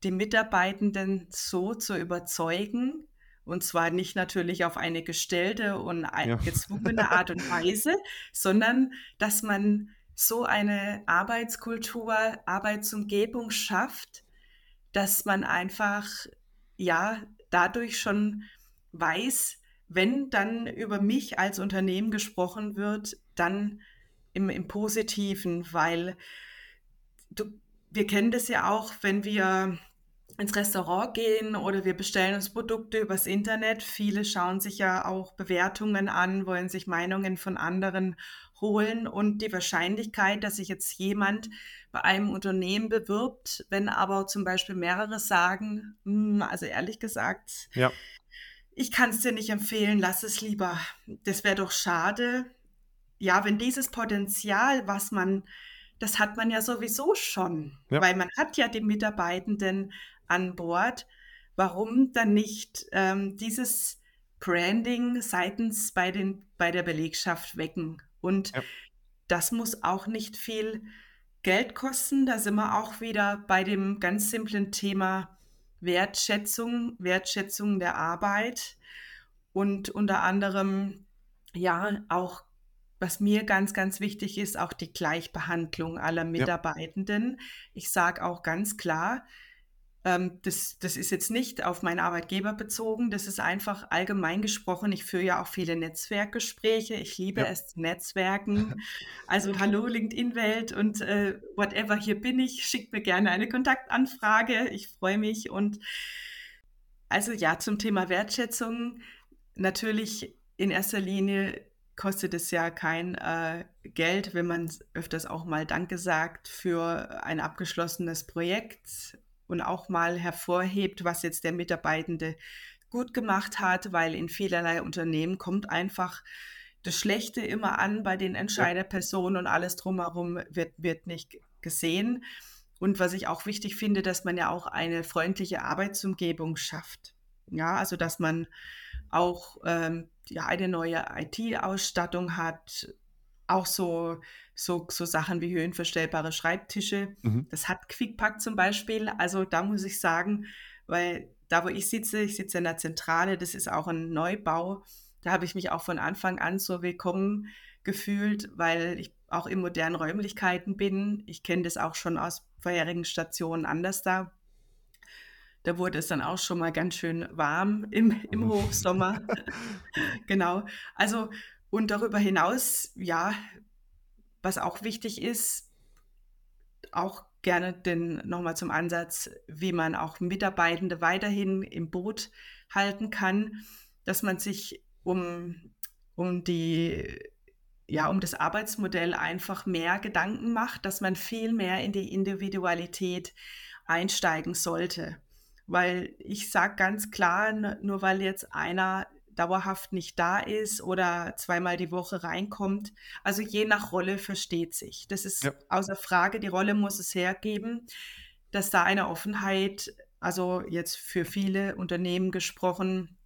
die 0.02 0.10
Mitarbeitenden 0.10 1.26
so 1.30 1.74
zu 1.74 1.96
überzeugen, 1.96 3.06
und 3.44 3.64
zwar 3.64 3.90
nicht 3.90 4.14
natürlich 4.14 4.64
auf 4.64 4.76
eine 4.76 5.02
gestellte 5.02 5.78
und 5.78 6.02
ja. 6.02 6.36
gezwungene 6.36 7.10
Art 7.10 7.30
und 7.30 7.38
Weise, 7.50 7.96
sondern 8.32 8.92
dass 9.18 9.42
man 9.42 9.90
so 10.14 10.44
eine 10.44 11.02
Arbeitskultur, 11.06 12.14
Arbeitsumgebung 12.46 13.50
schafft, 13.50 14.24
dass 14.92 15.24
man 15.24 15.44
einfach 15.44 16.08
ja 16.76 17.22
dadurch 17.50 17.98
schon 17.98 18.44
weiß, 18.92 19.58
wenn 19.94 20.30
dann 20.30 20.66
über 20.66 21.00
mich 21.00 21.38
als 21.38 21.58
Unternehmen 21.58 22.10
gesprochen 22.10 22.76
wird, 22.76 23.16
dann 23.34 23.80
im, 24.32 24.48
im 24.48 24.68
Positiven, 24.68 25.66
weil 25.72 26.16
du, 27.30 27.44
wir 27.90 28.06
kennen 28.06 28.30
das 28.30 28.48
ja 28.48 28.70
auch, 28.70 28.92
wenn 29.02 29.24
wir 29.24 29.78
ins 30.38 30.56
Restaurant 30.56 31.14
gehen 31.14 31.56
oder 31.56 31.84
wir 31.84 31.94
bestellen 31.94 32.34
uns 32.34 32.50
Produkte 32.50 32.98
übers 32.98 33.26
Internet. 33.26 33.82
Viele 33.82 34.24
schauen 34.24 34.60
sich 34.60 34.78
ja 34.78 35.04
auch 35.04 35.34
Bewertungen 35.34 36.08
an, 36.08 36.46
wollen 36.46 36.70
sich 36.70 36.86
Meinungen 36.86 37.36
von 37.36 37.58
anderen 37.58 38.16
holen 38.60 39.06
und 39.06 39.42
die 39.42 39.52
Wahrscheinlichkeit, 39.52 40.42
dass 40.42 40.56
sich 40.56 40.68
jetzt 40.68 40.98
jemand 40.98 41.50
bei 41.90 42.02
einem 42.02 42.30
Unternehmen 42.30 42.88
bewirbt, 42.88 43.66
wenn 43.68 43.88
aber 43.88 44.26
zum 44.26 44.44
Beispiel 44.44 44.76
mehrere 44.76 45.18
sagen, 45.18 45.96
hm, 46.04 46.40
also 46.42 46.64
ehrlich 46.64 46.98
gesagt, 46.98 47.68
ja 47.74 47.90
ich 48.74 48.90
kann 48.90 49.10
es 49.10 49.20
dir 49.20 49.32
nicht 49.32 49.50
empfehlen, 49.50 49.98
lass 49.98 50.22
es 50.22 50.40
lieber. 50.40 50.78
Das 51.24 51.44
wäre 51.44 51.56
doch 51.56 51.70
schade. 51.70 52.46
Ja, 53.18 53.44
wenn 53.44 53.58
dieses 53.58 53.88
Potenzial, 53.88 54.86
was 54.86 55.12
man, 55.12 55.44
das 55.98 56.18
hat 56.18 56.36
man 56.36 56.50
ja 56.50 56.62
sowieso 56.62 57.14
schon, 57.14 57.78
ja. 57.90 58.00
weil 58.00 58.16
man 58.16 58.30
hat 58.36 58.56
ja 58.56 58.68
die 58.68 58.80
Mitarbeitenden 58.80 59.92
an 60.26 60.56
Bord. 60.56 61.06
Warum 61.54 62.12
dann 62.12 62.32
nicht 62.32 62.86
ähm, 62.92 63.36
dieses 63.36 64.00
Branding 64.40 65.20
seitens 65.20 65.92
bei, 65.92 66.10
den, 66.10 66.46
bei 66.56 66.70
der 66.70 66.82
Belegschaft 66.82 67.56
wecken? 67.56 68.00
Und 68.20 68.52
ja. 68.52 68.62
das 69.28 69.52
muss 69.52 69.82
auch 69.82 70.06
nicht 70.06 70.36
viel 70.36 70.82
Geld 71.42 71.74
kosten. 71.74 72.24
Da 72.24 72.38
sind 72.38 72.54
wir 72.54 72.78
auch 72.78 73.00
wieder 73.00 73.44
bei 73.46 73.64
dem 73.64 74.00
ganz 74.00 74.30
simplen 74.30 74.72
Thema 74.72 75.36
Wertschätzung, 75.82 76.96
Wertschätzung 76.98 77.78
der 77.78 77.96
Arbeit 77.96 78.78
und 79.52 79.90
unter 79.90 80.22
anderem 80.22 81.06
ja 81.54 82.00
auch 82.08 82.44
was 83.02 83.18
mir 83.18 83.42
ganz, 83.42 83.74
ganz 83.74 83.98
wichtig 83.98 84.38
ist, 84.38 84.56
auch 84.56 84.72
die 84.72 84.92
Gleichbehandlung 84.92 85.98
aller 85.98 86.24
Mitarbeitenden. 86.24 87.32
Ja. 87.32 87.44
Ich 87.74 87.90
sage 87.90 88.24
auch 88.24 88.42
ganz 88.42 88.76
klar, 88.76 89.26
ähm, 90.04 90.40
das, 90.42 90.78
das 90.80 90.96
ist 90.96 91.10
jetzt 91.10 91.30
nicht 91.30 91.64
auf 91.64 91.82
meinen 91.82 92.00
Arbeitgeber 92.00 92.52
bezogen, 92.54 93.10
das 93.10 93.26
ist 93.26 93.38
einfach 93.38 93.86
allgemein 93.90 94.42
gesprochen. 94.42 94.90
Ich 94.90 95.04
führe 95.04 95.22
ja 95.22 95.42
auch 95.42 95.46
viele 95.46 95.76
Netzwerkgespräche. 95.76 96.94
Ich 96.94 97.18
liebe 97.18 97.42
ja. 97.42 97.46
es 97.46 97.68
zu 97.68 97.80
Netzwerken. 97.80 98.80
Also 99.26 99.58
hallo 99.58 99.86
LinkedIn-Welt 99.86 100.72
und 100.72 101.00
äh, 101.00 101.40
whatever, 101.56 101.96
hier 101.96 102.20
bin 102.20 102.38
ich. 102.38 102.64
Schickt 102.66 102.92
mir 102.92 103.00
gerne 103.00 103.30
eine 103.30 103.48
Kontaktanfrage. 103.48 104.68
Ich 104.68 104.88
freue 104.88 105.16
mich. 105.16 105.48
Und 105.50 105.78
also 107.08 107.32
ja, 107.32 107.58
zum 107.58 107.78
Thema 107.78 108.08
Wertschätzung. 108.08 109.00
Natürlich 109.54 110.34
in 110.56 110.70
erster 110.70 111.00
Linie 111.00 111.64
kostet 111.96 112.34
es 112.34 112.50
ja 112.50 112.70
kein 112.70 113.14
äh, 113.14 113.64
Geld, 113.84 114.34
wenn 114.34 114.46
man 114.46 114.70
öfters 114.92 115.24
auch 115.24 115.44
mal 115.44 115.64
Danke 115.64 115.98
sagt 115.98 116.48
für 116.48 117.22
ein 117.24 117.40
abgeschlossenes 117.40 118.26
Projekt 118.26 119.18
und 119.52 119.60
auch 119.60 119.88
mal 119.88 120.18
hervorhebt, 120.18 121.04
was 121.04 121.22
jetzt 121.22 121.44
der 121.44 121.52
Mitarbeitende 121.52 122.36
gut 122.90 123.14
gemacht 123.14 123.60
hat, 123.60 123.92
weil 123.92 124.14
in 124.14 124.28
vielerlei 124.28 124.82
Unternehmen 124.82 125.38
kommt 125.38 125.70
einfach 125.70 126.22
das 126.82 126.96
Schlechte 126.96 127.40
immer 127.40 127.78
an 127.78 128.02
bei 128.02 128.16
den 128.16 128.34
Entscheiderpersonen 128.34 129.36
und 129.38 129.46
alles 129.46 129.76
drumherum 129.76 130.40
wird, 130.50 130.74
wird 130.76 131.06
nicht 131.06 131.38
gesehen. 131.60 132.24
Und 132.80 132.98
was 132.98 133.12
ich 133.12 133.28
auch 133.28 133.46
wichtig 133.46 133.76
finde, 133.76 134.02
dass 134.02 134.24
man 134.24 134.36
ja 134.36 134.50
auch 134.50 134.66
eine 134.66 135.04
freundliche 135.04 135.62
Arbeitsumgebung 135.62 136.56
schafft. 136.56 137.14
Ja, 137.50 137.76
also 137.76 137.96
dass 137.96 138.18
man 138.18 138.48
auch 139.10 139.58
ähm, 139.64 140.08
ja, 140.26 140.46
eine 140.46 140.68
neue 140.68 141.04
IT-Ausstattung 141.16 142.36
hat, 142.36 142.92
auch 143.46 143.66
so, 143.66 144.20
so, 144.54 144.86
so 144.90 145.04
Sachen 145.04 145.40
wie 145.40 145.54
höhenverstellbare 145.54 146.32
Schreibtische. 146.32 147.16
Mhm. 147.22 147.46
Das 147.50 147.68
hat 147.68 147.88
Quickpack 147.88 148.40
zum 148.40 148.56
Beispiel. 148.56 149.08
Also 149.18 149.44
da 149.44 149.62
muss 149.62 149.84
ich 149.84 150.00
sagen, 150.00 150.46
weil 150.86 151.28
da, 151.48 151.64
wo 151.64 151.68
ich 151.68 151.88
sitze, 151.88 152.22
ich 152.22 152.36
sitze 152.36 152.58
in 152.58 152.64
der 152.64 152.78
Zentrale, 152.78 153.36
das 153.36 153.54
ist 153.54 153.70
auch 153.70 153.88
ein 153.88 154.10
Neubau. 154.10 154.84
Da 155.22 155.32
habe 155.32 155.44
ich 155.44 155.54
mich 155.54 155.70
auch 155.70 155.82
von 155.82 155.98
Anfang 155.98 156.38
an 156.38 156.58
so 156.58 156.82
willkommen 156.82 157.48
gefühlt, 157.84 158.48
weil 158.54 158.98
ich 158.98 159.14
auch 159.28 159.46
in 159.46 159.60
modernen 159.60 159.96
Räumlichkeiten 159.96 160.76
bin. 160.76 161.22
Ich 161.26 161.42
kenne 161.42 161.62
das 161.62 161.76
auch 161.76 161.94
schon 161.94 162.18
aus 162.18 162.46
vorherigen 162.60 163.04
Stationen 163.04 163.66
anders 163.66 164.02
da. 164.02 164.32
Da 165.64 165.78
wurde 165.78 165.98
es 165.98 166.08
dann 166.08 166.22
auch 166.22 166.38
schon 166.38 166.58
mal 166.58 166.72
ganz 166.72 166.96
schön 166.96 167.28
warm 167.30 167.86
im, 167.90 168.20
im 168.30 168.40
mhm. 168.40 168.48
Hochsommer. 168.48 169.22
genau. 170.26 170.64
Also 170.94 171.30
und 171.72 171.90
darüber 171.90 172.18
hinaus, 172.18 172.92
ja, 172.96 173.32
was 174.42 174.58
auch 174.58 174.82
wichtig 174.82 175.22
ist, 175.22 175.72
auch 176.92 177.24
gerne 177.40 177.72
den 177.72 178.16
nochmal 178.28 178.58
zum 178.58 178.70
Ansatz, 178.70 179.30
wie 179.48 179.72
man 179.72 179.94
auch 179.94 180.20
Mitarbeitende 180.20 181.00
weiterhin 181.00 181.62
im 181.62 181.90
Boot 181.90 182.30
halten 182.70 183.08
kann, 183.08 183.64
dass 184.04 184.22
man 184.22 184.38
sich 184.38 184.84
um, 185.02 185.72
um 186.14 186.44
die 186.44 187.18
ja, 187.88 188.08
um 188.08 188.20
das 188.20 188.34
Arbeitsmodell 188.34 189.14
einfach 189.14 189.64
mehr 189.64 189.98
Gedanken 189.98 190.52
macht, 190.52 190.84
dass 190.84 191.00
man 191.00 191.16
viel 191.16 191.54
mehr 191.54 191.82
in 191.82 191.92
die 191.92 192.12
Individualität 192.12 193.34
einsteigen 193.86 194.52
sollte. 194.52 195.16
Weil 195.66 196.14
ich 196.18 196.50
sage 196.50 196.76
ganz 196.76 197.10
klar, 197.10 197.52
nur 197.80 198.02
weil 198.02 198.20
jetzt 198.20 198.54
einer 198.54 199.06
dauerhaft 199.36 199.92
nicht 199.92 200.18
da 200.18 200.38
ist 200.38 200.82
oder 200.82 201.34
zweimal 201.36 201.76
die 201.76 201.90
Woche 201.90 202.22
reinkommt. 202.22 202.92
Also 203.24 203.42
je 203.42 203.64
nach 203.64 203.92
Rolle 203.92 204.18
versteht 204.18 204.74
sich. 204.74 205.06
Das 205.08 205.24
ist 205.24 205.44
ja. 205.44 205.52
außer 205.68 205.96
Frage, 205.96 206.40
die 206.40 206.48
Rolle 206.48 206.74
muss 206.74 206.98
es 206.98 207.14
hergeben, 207.14 207.86
dass 208.50 208.70
da 208.70 208.82
eine 208.82 209.08
Offenheit, 209.08 209.94
also 210.20 210.62
jetzt 210.68 210.96
für 210.96 211.24
viele 211.24 211.76
Unternehmen 211.76 212.30
gesprochen, 212.30 213.16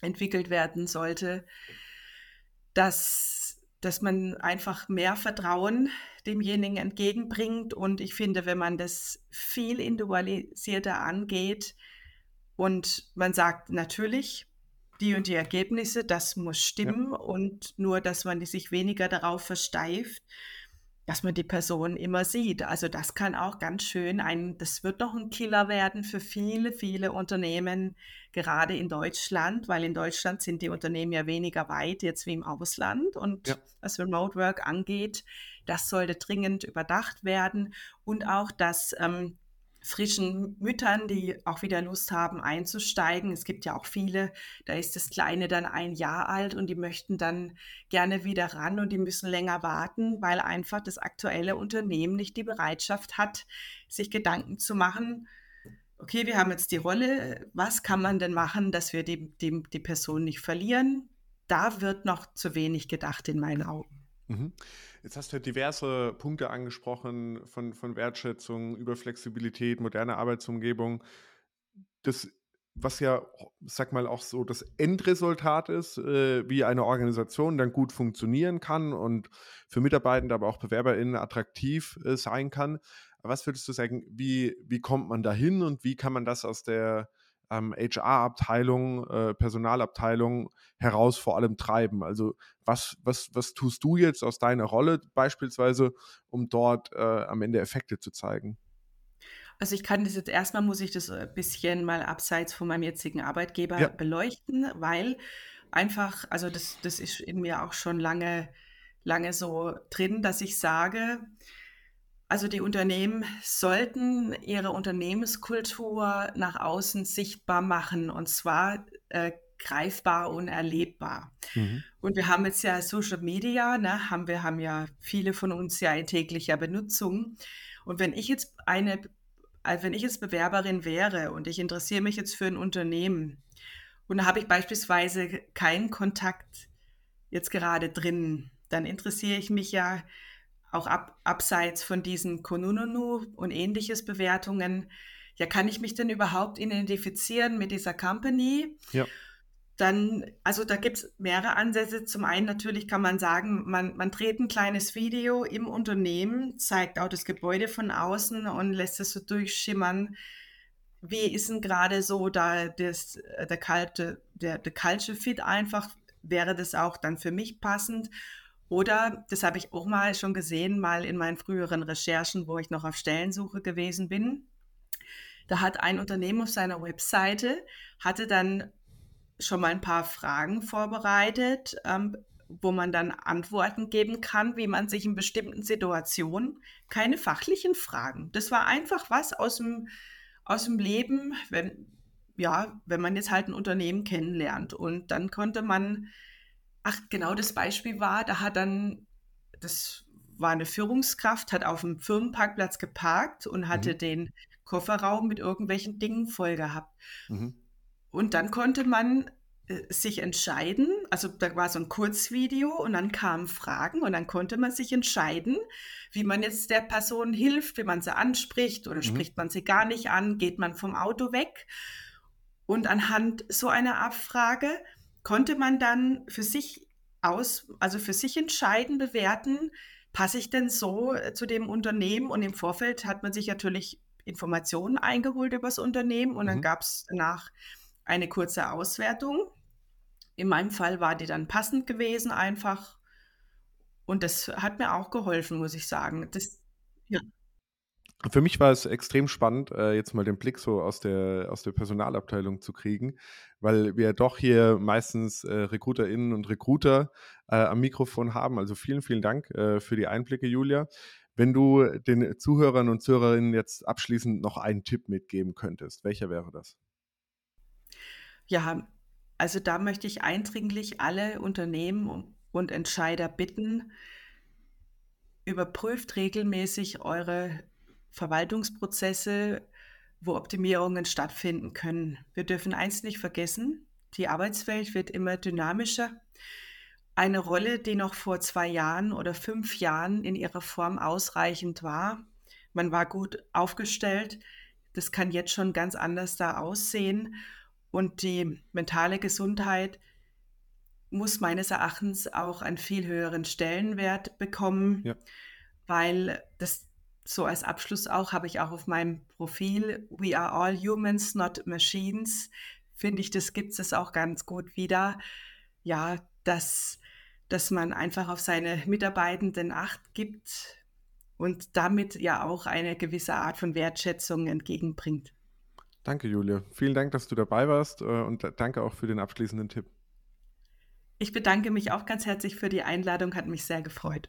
entwickelt 0.00 0.50
werden 0.50 0.86
sollte. 0.86 1.44
dass, 2.74 3.56
dass 3.80 4.02
man 4.02 4.34
einfach 4.34 4.88
mehr 4.88 5.16
Vertrauen 5.16 5.88
demjenigen 6.26 6.76
entgegenbringt. 6.76 7.72
Und 7.72 8.00
ich 8.00 8.14
finde, 8.14 8.44
wenn 8.44 8.58
man 8.58 8.76
das 8.76 9.24
viel 9.30 9.80
individualisierter 9.80 11.00
angeht 11.00 11.74
und 12.56 13.10
man 13.14 13.32
sagt, 13.32 13.70
natürlich, 13.70 14.46
die 15.00 15.14
und 15.14 15.26
die 15.26 15.34
Ergebnisse, 15.34 16.04
das 16.04 16.36
muss 16.36 16.58
stimmen 16.58 17.12
ja. 17.12 17.18
und 17.18 17.74
nur, 17.78 18.00
dass 18.00 18.24
man 18.24 18.44
sich 18.44 18.70
weniger 18.70 19.08
darauf 19.08 19.42
versteift, 19.42 20.22
dass 21.06 21.22
man 21.22 21.34
die 21.34 21.44
Person 21.44 21.96
immer 21.96 22.24
sieht. 22.24 22.64
Also 22.64 22.88
das 22.88 23.14
kann 23.14 23.36
auch 23.36 23.60
ganz 23.60 23.84
schön 23.84 24.20
ein, 24.20 24.58
das 24.58 24.82
wird 24.82 24.98
noch 24.98 25.14
ein 25.14 25.30
Killer 25.30 25.68
werden 25.68 26.02
für 26.02 26.18
viele, 26.18 26.72
viele 26.72 27.12
Unternehmen, 27.12 27.94
gerade 28.32 28.76
in 28.76 28.88
Deutschland, 28.88 29.68
weil 29.68 29.84
in 29.84 29.94
Deutschland 29.94 30.42
sind 30.42 30.60
die 30.62 30.68
Unternehmen 30.68 31.12
ja 31.12 31.26
weniger 31.26 31.68
weit 31.68 32.02
jetzt 32.02 32.26
wie 32.26 32.34
im 32.34 32.42
Ausland. 32.42 33.16
Und 33.16 33.48
ja. 33.48 33.56
was 33.80 33.98
Remote 33.98 34.34
Work 34.34 34.66
angeht, 34.66 35.24
das 35.64 35.88
sollte 35.88 36.16
dringend 36.16 36.64
überdacht 36.64 37.24
werden. 37.24 37.72
Und 38.04 38.28
auch, 38.28 38.50
dass 38.50 38.94
ähm, 38.98 39.38
frischen 39.86 40.56
Müttern, 40.58 41.06
die 41.08 41.36
auch 41.46 41.62
wieder 41.62 41.80
Lust 41.80 42.10
haben 42.10 42.40
einzusteigen. 42.40 43.30
Es 43.32 43.44
gibt 43.44 43.64
ja 43.64 43.76
auch 43.76 43.86
viele, 43.86 44.32
da 44.64 44.74
ist 44.74 44.96
das 44.96 45.10
Kleine 45.10 45.48
dann 45.48 45.64
ein 45.64 45.94
Jahr 45.94 46.28
alt 46.28 46.54
und 46.54 46.66
die 46.66 46.74
möchten 46.74 47.18
dann 47.18 47.56
gerne 47.88 48.24
wieder 48.24 48.46
ran 48.54 48.80
und 48.80 48.90
die 48.90 48.98
müssen 48.98 49.30
länger 49.30 49.62
warten, 49.62 50.20
weil 50.20 50.40
einfach 50.40 50.80
das 50.80 50.98
aktuelle 50.98 51.56
Unternehmen 51.56 52.16
nicht 52.16 52.36
die 52.36 52.42
Bereitschaft 52.42 53.16
hat, 53.16 53.46
sich 53.88 54.10
Gedanken 54.10 54.58
zu 54.58 54.74
machen, 54.74 55.28
okay, 55.98 56.26
wir 56.26 56.36
haben 56.36 56.50
jetzt 56.50 56.72
die 56.72 56.76
Rolle, 56.76 57.46
was 57.54 57.82
kann 57.82 58.02
man 58.02 58.18
denn 58.18 58.32
machen, 58.32 58.72
dass 58.72 58.92
wir 58.92 59.02
die, 59.02 59.30
die, 59.38 59.62
die 59.72 59.78
Person 59.78 60.24
nicht 60.24 60.40
verlieren? 60.40 61.08
Da 61.46 61.80
wird 61.80 62.04
noch 62.04 62.32
zu 62.34 62.54
wenig 62.54 62.88
gedacht 62.88 63.28
in 63.28 63.38
meinen 63.38 63.62
Augen. 63.62 63.88
Mhm. 64.28 64.52
Jetzt 65.06 65.16
hast 65.16 65.32
du 65.32 65.36
ja 65.36 65.40
diverse 65.40 66.14
Punkte 66.18 66.50
angesprochen 66.50 67.46
von, 67.46 67.74
von 67.74 67.94
Wertschätzung 67.94 68.76
über 68.76 68.96
Flexibilität, 68.96 69.78
moderne 69.78 70.16
Arbeitsumgebung. 70.16 71.00
Das, 72.02 72.28
was 72.74 72.98
ja, 72.98 73.24
sag 73.64 73.92
mal, 73.92 74.08
auch 74.08 74.20
so 74.20 74.42
das 74.42 74.62
Endresultat 74.78 75.68
ist, 75.68 75.96
äh, 75.98 76.50
wie 76.50 76.64
eine 76.64 76.82
Organisation 76.82 77.56
dann 77.56 77.72
gut 77.72 77.92
funktionieren 77.92 78.58
kann 78.58 78.92
und 78.92 79.30
für 79.68 79.80
Mitarbeitende, 79.80 80.34
aber 80.34 80.48
auch 80.48 80.58
BewerberInnen 80.58 81.14
attraktiv 81.14 82.00
äh, 82.04 82.16
sein 82.16 82.50
kann. 82.50 82.80
Was 83.22 83.46
würdest 83.46 83.68
du 83.68 83.72
sagen, 83.72 84.02
wie, 84.10 84.56
wie 84.66 84.80
kommt 84.80 85.08
man 85.08 85.22
dahin 85.22 85.62
und 85.62 85.84
wie 85.84 85.94
kann 85.94 86.14
man 86.14 86.24
das 86.24 86.44
aus 86.44 86.64
der 86.64 87.08
ähm, 87.50 87.74
HR-Abteilung, 87.76 89.08
äh, 89.08 89.34
Personalabteilung 89.34 90.50
heraus 90.78 91.18
vor 91.18 91.36
allem 91.36 91.56
treiben? 91.56 92.02
Also 92.02 92.34
was, 92.64 92.96
was, 93.02 93.30
was 93.32 93.54
tust 93.54 93.84
du 93.84 93.96
jetzt 93.96 94.22
aus 94.22 94.38
deiner 94.38 94.64
Rolle 94.64 95.00
beispielsweise, 95.14 95.92
um 96.30 96.48
dort 96.48 96.92
äh, 96.92 97.00
am 97.00 97.42
Ende 97.42 97.60
Effekte 97.60 97.98
zu 97.98 98.10
zeigen? 98.10 98.58
Also 99.58 99.74
ich 99.74 99.82
kann 99.82 100.04
das 100.04 100.14
jetzt 100.14 100.28
erstmal, 100.28 100.62
muss 100.62 100.80
ich 100.80 100.90
das 100.90 101.10
ein 101.10 101.32
bisschen 101.32 101.84
mal 101.84 102.02
abseits 102.02 102.52
von 102.52 102.68
meinem 102.68 102.82
jetzigen 102.82 103.22
Arbeitgeber 103.22 103.80
ja. 103.80 103.88
beleuchten, 103.88 104.66
weil 104.74 105.16
einfach, 105.70 106.24
also 106.30 106.50
das, 106.50 106.78
das 106.82 107.00
ist 107.00 107.20
in 107.20 107.40
mir 107.40 107.62
auch 107.62 107.72
schon 107.72 107.98
lange, 107.98 108.48
lange 109.04 109.32
so 109.32 109.74
drin, 109.88 110.20
dass 110.20 110.42
ich 110.42 110.58
sage, 110.58 111.20
also 112.28 112.48
die 112.48 112.60
Unternehmen 112.60 113.24
sollten 113.42 114.34
ihre 114.42 114.70
Unternehmenskultur 114.70 116.32
nach 116.34 116.56
außen 116.56 117.04
sichtbar 117.04 117.62
machen 117.62 118.10
und 118.10 118.28
zwar 118.28 118.84
äh, 119.10 119.32
greifbar 119.58 120.30
und 120.30 120.48
erlebbar. 120.48 121.32
Mhm. 121.54 121.84
Und 122.00 122.16
wir 122.16 122.28
haben 122.28 122.44
jetzt 122.44 122.62
ja 122.62 122.82
Social 122.82 123.18
Media, 123.18 123.78
ne, 123.78 124.10
haben 124.10 124.26
wir 124.26 124.42
haben 124.42 124.58
ja 124.58 124.86
viele 125.00 125.32
von 125.32 125.52
uns 125.52 125.80
ja 125.80 125.94
in 125.94 126.06
täglicher 126.06 126.56
Benutzung. 126.56 127.36
Und 127.84 128.00
wenn 128.00 128.12
ich 128.12 128.28
jetzt 128.28 128.54
eine, 128.66 129.00
also 129.62 129.84
wenn 129.84 129.94
ich 129.94 130.02
jetzt 130.02 130.20
Bewerberin 130.20 130.84
wäre 130.84 131.32
und 131.32 131.46
ich 131.46 131.58
interessiere 131.58 132.02
mich 132.02 132.16
jetzt 132.16 132.34
für 132.34 132.46
ein 132.46 132.56
Unternehmen 132.56 133.42
und 134.08 134.18
da 134.18 134.26
habe 134.26 134.40
ich 134.40 134.46
beispielsweise 134.46 135.28
keinen 135.54 135.90
Kontakt 135.90 136.68
jetzt 137.30 137.50
gerade 137.50 137.88
drin, 137.88 138.50
dann 138.68 138.84
interessiere 138.84 139.38
ich 139.38 139.50
mich 139.50 139.72
ja 139.72 140.02
auch 140.76 140.86
ab, 140.86 141.18
abseits 141.24 141.82
von 141.82 142.02
diesen 142.02 142.42
Konununu 142.42 143.26
und 143.34 143.50
ähnliches 143.50 144.04
Bewertungen, 144.04 144.90
ja, 145.36 145.46
kann 145.46 145.68
ich 145.68 145.80
mich 145.80 145.94
denn 145.94 146.08
überhaupt 146.08 146.58
identifizieren 146.58 147.58
mit 147.58 147.70
dieser 147.70 147.94
Company? 147.94 148.76
Ja. 148.92 149.06
Dann, 149.76 150.24
also 150.42 150.64
da 150.64 150.76
gibt 150.76 150.96
es 150.96 151.12
mehrere 151.18 151.56
Ansätze. 151.56 152.06
Zum 152.06 152.24
einen 152.24 152.46
natürlich 152.46 152.88
kann 152.88 153.02
man 153.02 153.18
sagen, 153.18 153.64
man, 153.66 153.94
man 153.96 154.10
dreht 154.10 154.40
ein 154.40 154.48
kleines 154.48 154.94
Video 154.94 155.44
im 155.44 155.66
Unternehmen, 155.66 156.58
zeigt 156.58 156.98
auch 156.98 157.08
das 157.08 157.26
Gebäude 157.26 157.68
von 157.68 157.90
außen 157.90 158.46
und 158.46 158.72
lässt 158.72 159.00
es 159.00 159.12
so 159.12 159.20
durchschimmern. 159.20 160.16
Wie 161.02 161.30
ist 161.30 161.50
denn 161.50 161.60
gerade 161.60 162.02
so 162.02 162.30
da 162.30 162.68
das, 162.68 163.18
der, 163.38 163.58
kalte, 163.58 164.22
der, 164.34 164.56
der 164.56 164.72
Culture 164.72 165.16
Fit 165.16 165.40
einfach? 165.40 165.90
Wäre 166.22 166.54
das 166.54 166.74
auch 166.74 166.96
dann 166.96 167.18
für 167.18 167.30
mich 167.30 167.60
passend? 167.60 168.08
Oder, 168.68 169.24
das 169.30 169.42
habe 169.42 169.58
ich 169.58 169.72
auch 169.72 169.86
mal 169.86 170.14
schon 170.14 170.34
gesehen, 170.34 170.80
mal 170.80 171.04
in 171.04 171.16
meinen 171.16 171.36
früheren 171.36 171.82
Recherchen, 171.82 172.46
wo 172.46 172.58
ich 172.58 172.70
noch 172.70 172.84
auf 172.84 172.96
Stellensuche 172.96 173.60
gewesen 173.62 174.08
bin. 174.08 174.48
Da 175.46 175.60
hat 175.60 175.80
ein 175.80 176.00
Unternehmen 176.00 176.42
auf 176.42 176.48
seiner 176.48 176.82
Webseite, 176.82 177.64
hatte 178.00 178.26
dann 178.26 178.72
schon 179.38 179.60
mal 179.60 179.70
ein 179.70 179.80
paar 179.80 180.04
Fragen 180.04 180.62
vorbereitet, 180.62 181.76
ähm, 181.84 182.16
wo 182.48 182.72
man 182.72 182.92
dann 182.92 183.10
Antworten 183.10 183.90
geben 183.90 184.20
kann, 184.20 184.56
wie 184.56 184.66
man 184.66 184.88
sich 184.88 185.04
in 185.04 185.14
bestimmten 185.14 185.62
Situationen, 185.62 186.60
keine 186.88 187.18
fachlichen 187.18 187.74
Fragen. 187.74 188.30
Das 188.32 188.50
war 188.50 188.66
einfach 188.66 189.10
was 189.10 189.32
aus 189.32 189.56
dem, 189.56 189.88
aus 190.44 190.64
dem 190.64 190.78
Leben, 190.78 191.34
wenn, 191.50 191.86
ja, 192.36 192.80
wenn 192.86 193.00
man 193.00 193.16
jetzt 193.16 193.30
halt 193.30 193.48
ein 193.48 193.54
Unternehmen 193.54 194.04
kennenlernt. 194.04 194.74
Und 194.74 195.10
dann 195.10 195.30
konnte 195.30 195.62
man 195.62 196.08
Ach, 196.88 197.00
genau 197.10 197.34
das 197.34 197.52
Beispiel 197.52 197.98
war, 197.98 198.22
da 198.22 198.38
hat 198.38 198.54
dann, 198.54 199.08
das 199.58 200.04
war 200.38 200.50
eine 200.50 200.66
Führungskraft, 200.66 201.52
hat 201.52 201.64
auf 201.64 201.80
dem 201.80 201.98
Firmenparkplatz 201.98 202.78
geparkt 202.78 203.48
und 203.48 203.66
hatte 203.66 203.94
mhm. 203.94 203.98
den 203.98 204.32
Kofferraum 204.62 205.26
mit 205.26 205.40
irgendwelchen 205.40 205.98
Dingen 205.98 206.28
voll 206.28 206.54
gehabt. 206.54 206.94
Mhm. 207.26 207.60
Und 208.12 208.34
dann 208.34 208.52
konnte 208.52 208.84
man 208.84 209.28
äh, 209.66 209.82
sich 209.92 210.20
entscheiden, 210.20 210.86
also 211.10 211.26
da 211.26 211.56
war 211.56 211.68
so 211.70 211.80
ein 211.80 211.88
Kurzvideo 211.88 212.80
und 212.80 212.92
dann 212.92 213.10
kamen 213.10 213.48
Fragen 213.48 214.02
und 214.02 214.12
dann 214.12 214.28
konnte 214.28 214.56
man 214.56 214.70
sich 214.70 214.92
entscheiden, 214.92 215.56
wie 216.12 216.22
man 216.22 216.44
jetzt 216.44 216.70
der 216.70 216.82
Person 216.82 217.32
hilft, 217.32 217.78
wie 217.78 217.84
man 217.84 218.00
sie 218.00 218.14
anspricht 218.14 218.86
oder 218.86 218.98
mhm. 218.98 219.02
spricht 219.02 219.36
man 219.36 219.50
sie 219.50 219.64
gar 219.64 219.86
nicht 219.86 220.10
an, 220.10 220.38
geht 220.38 220.60
man 220.60 220.76
vom 220.76 220.94
Auto 220.94 221.32
weg. 221.32 221.66
Und 222.64 222.86
anhand 222.86 223.44
so 223.48 223.68
einer 223.68 223.98
Abfrage 223.98 224.70
konnte 225.26 225.56
man 225.56 225.80
dann 225.80 226.22
für 226.28 226.44
sich 226.44 226.86
aus, 227.20 227.66
also 227.80 227.98
für 227.98 228.12
sich 228.12 228.36
entscheiden, 228.36 228.96
bewerten, 228.96 229.72
passe 230.12 230.38
ich 230.38 230.50
denn 230.50 230.70
so 230.70 231.14
äh, 231.14 231.34
zu 231.34 231.46
dem 231.46 231.68
Unternehmen? 231.68 232.30
Und 232.30 232.42
im 232.42 232.54
Vorfeld 232.54 233.04
hat 233.04 233.24
man 233.24 233.32
sich 233.32 233.48
natürlich 233.48 234.00
Informationen 234.24 234.98
eingeholt 234.98 235.52
über 235.52 235.66
das 235.66 235.80
Unternehmen 235.80 236.36
und 236.36 236.44
mhm. 236.44 236.50
dann 236.50 236.62
gab 236.62 236.82
es 236.82 237.06
danach 237.08 237.50
eine 238.04 238.28
kurze 238.28 238.70
Auswertung. 238.70 239.50
In 240.36 240.46
meinem 240.46 240.70
Fall 240.70 241.00
war 241.00 241.16
die 241.16 241.26
dann 241.26 241.48
passend 241.48 241.88
gewesen 241.88 242.30
einfach. 242.30 242.96
Und 244.04 244.22
das 244.22 244.46
hat 244.46 244.78
mir 244.78 244.94
auch 244.94 245.10
geholfen, 245.10 245.58
muss 245.58 245.74
ich 245.74 245.88
sagen. 245.88 246.28
Das, 246.30 246.60
ja. 247.08 247.18
Für 248.30 248.40
mich 248.40 248.58
war 248.58 248.72
es 248.72 248.86
extrem 248.86 249.28
spannend, 249.28 249.70
äh, 249.72 249.92
jetzt 249.92 250.14
mal 250.14 250.24
den 250.24 250.38
Blick 250.38 250.58
so 250.58 250.80
aus 250.80 251.00
der, 251.00 251.48
aus 251.50 251.62
der 251.62 251.72
Personalabteilung 251.72 252.60
zu 252.60 252.72
kriegen, 252.72 253.18
weil 253.60 253.96
wir 253.96 254.14
doch 254.14 254.38
hier 254.38 254.78
meistens 254.80 255.44
äh, 255.44 255.52
RecruiterInnen 255.52 256.32
und 256.32 256.48
Recruiter 256.48 257.12
äh, 257.48 257.56
am 257.56 257.80
Mikrofon 257.80 258.34
haben. 258.34 258.58
Also 258.58 258.74
vielen, 258.74 259.02
vielen 259.02 259.22
Dank 259.22 259.50
äh, 259.50 259.80
für 259.80 259.96
die 259.96 260.06
Einblicke, 260.06 260.46
Julia. 260.46 260.86
Wenn 261.34 261.52
du 261.52 261.84
den 261.84 262.38
Zuhörern 262.38 262.88
und 262.88 263.02
Zuhörerinnen 263.02 263.52
jetzt 263.52 263.86
abschließend 263.86 264.40
noch 264.40 264.56
einen 264.56 264.84
Tipp 264.84 265.10
mitgeben 265.10 265.54
könntest, 265.54 266.02
welcher 266.02 266.30
wäre 266.30 266.50
das? 266.50 266.78
Ja, 268.46 268.88
also 269.36 269.60
da 269.60 269.78
möchte 269.78 270.06
ich 270.06 270.22
eindringlich 270.22 271.00
alle 271.02 271.40
Unternehmen 271.40 272.34
und 272.52 272.72
Entscheider 272.72 273.28
bitten, 273.28 273.92
überprüft 275.44 276.16
regelmäßig 276.16 277.02
eure 277.02 277.62
Verwaltungsprozesse, 278.16 279.62
wo 280.20 280.34
Optimierungen 280.34 281.04
stattfinden 281.04 281.74
können. 281.74 282.18
Wir 282.32 282.44
dürfen 282.44 282.72
eins 282.72 283.02
nicht 283.02 283.18
vergessen, 283.18 283.86
die 284.14 284.28
Arbeitswelt 284.28 284.94
wird 284.94 285.10
immer 285.10 285.36
dynamischer. 285.36 286.10
Eine 287.14 287.38
Rolle, 287.38 287.78
die 287.78 287.94
noch 287.94 288.14
vor 288.14 288.40
zwei 288.40 288.66
Jahren 288.66 289.12
oder 289.12 289.34
fünf 289.34 289.78
Jahren 289.78 290.24
in 290.24 290.34
ihrer 290.34 290.62
Form 290.62 290.98
ausreichend 290.98 291.82
war, 291.82 292.24
man 292.72 292.90
war 292.90 293.06
gut 293.06 293.42
aufgestellt, 293.52 294.38
das 294.94 295.12
kann 295.12 295.30
jetzt 295.30 295.52
schon 295.52 295.74
ganz 295.74 295.94
anders 295.94 296.36
da 296.36 296.56
aussehen. 296.56 297.34
Und 297.90 298.22
die 298.22 298.62
mentale 298.72 299.18
Gesundheit 299.18 299.98
muss 301.10 301.40
meines 301.40 301.70
Erachtens 301.70 302.32
auch 302.32 302.62
einen 302.62 302.78
viel 302.78 303.06
höheren 303.06 303.44
Stellenwert 303.44 304.38
bekommen, 304.38 305.02
ja. 305.04 305.16
weil 305.86 306.42
das 306.58 306.86
so 307.28 307.44
als 307.44 307.62
Abschluss 307.64 308.06
auch 308.06 308.32
habe 308.32 308.46
ich 308.46 308.60
auch 308.60 308.70
auf 308.70 308.86
meinem 308.86 309.20
Profil 309.36 310.06
We 310.10 310.38
are 310.38 310.52
all 310.52 310.76
humans, 310.76 311.34
not 311.34 311.66
machines. 311.66 312.50
Finde 312.94 313.20
ich, 313.20 313.30
das 313.30 313.52
gibt 313.52 313.78
es 313.78 313.92
auch 313.92 314.12
ganz 314.12 314.46
gut 314.46 314.76
wieder. 314.76 315.18
Ja, 315.82 316.16
dass, 316.44 317.00
dass 317.48 317.70
man 317.70 317.92
einfach 317.92 318.28
auf 318.28 318.40
seine 318.40 318.82
Mitarbeitenden 318.86 319.72
Acht 319.72 320.14
gibt 320.14 320.76
und 321.36 321.76
damit 321.76 322.14
ja 322.14 322.44
auch 322.44 322.66
eine 322.66 322.96
gewisse 322.96 323.34
Art 323.34 323.58
von 323.58 323.74
Wertschätzung 323.74 324.46
entgegenbringt. 324.46 325.32
Danke, 326.04 326.28
Julia. 326.28 326.62
Vielen 326.72 326.94
Dank, 326.94 327.10
dass 327.12 327.26
du 327.26 327.34
dabei 327.34 327.68
warst 327.68 328.00
äh, 328.00 328.04
und 328.04 328.46
danke 328.56 328.82
auch 328.82 328.94
für 328.94 329.08
den 329.08 329.18
abschließenden 329.18 329.68
Tipp. 329.68 329.86
Ich 331.18 331.32
bedanke 331.32 331.70
mich 331.70 331.90
auch 331.92 332.06
ganz 332.06 332.26
herzlich 332.26 332.56
für 332.56 332.68
die 332.68 332.82
Einladung, 332.82 333.34
hat 333.34 333.46
mich 333.46 333.64
sehr 333.64 333.82
gefreut. 333.82 334.28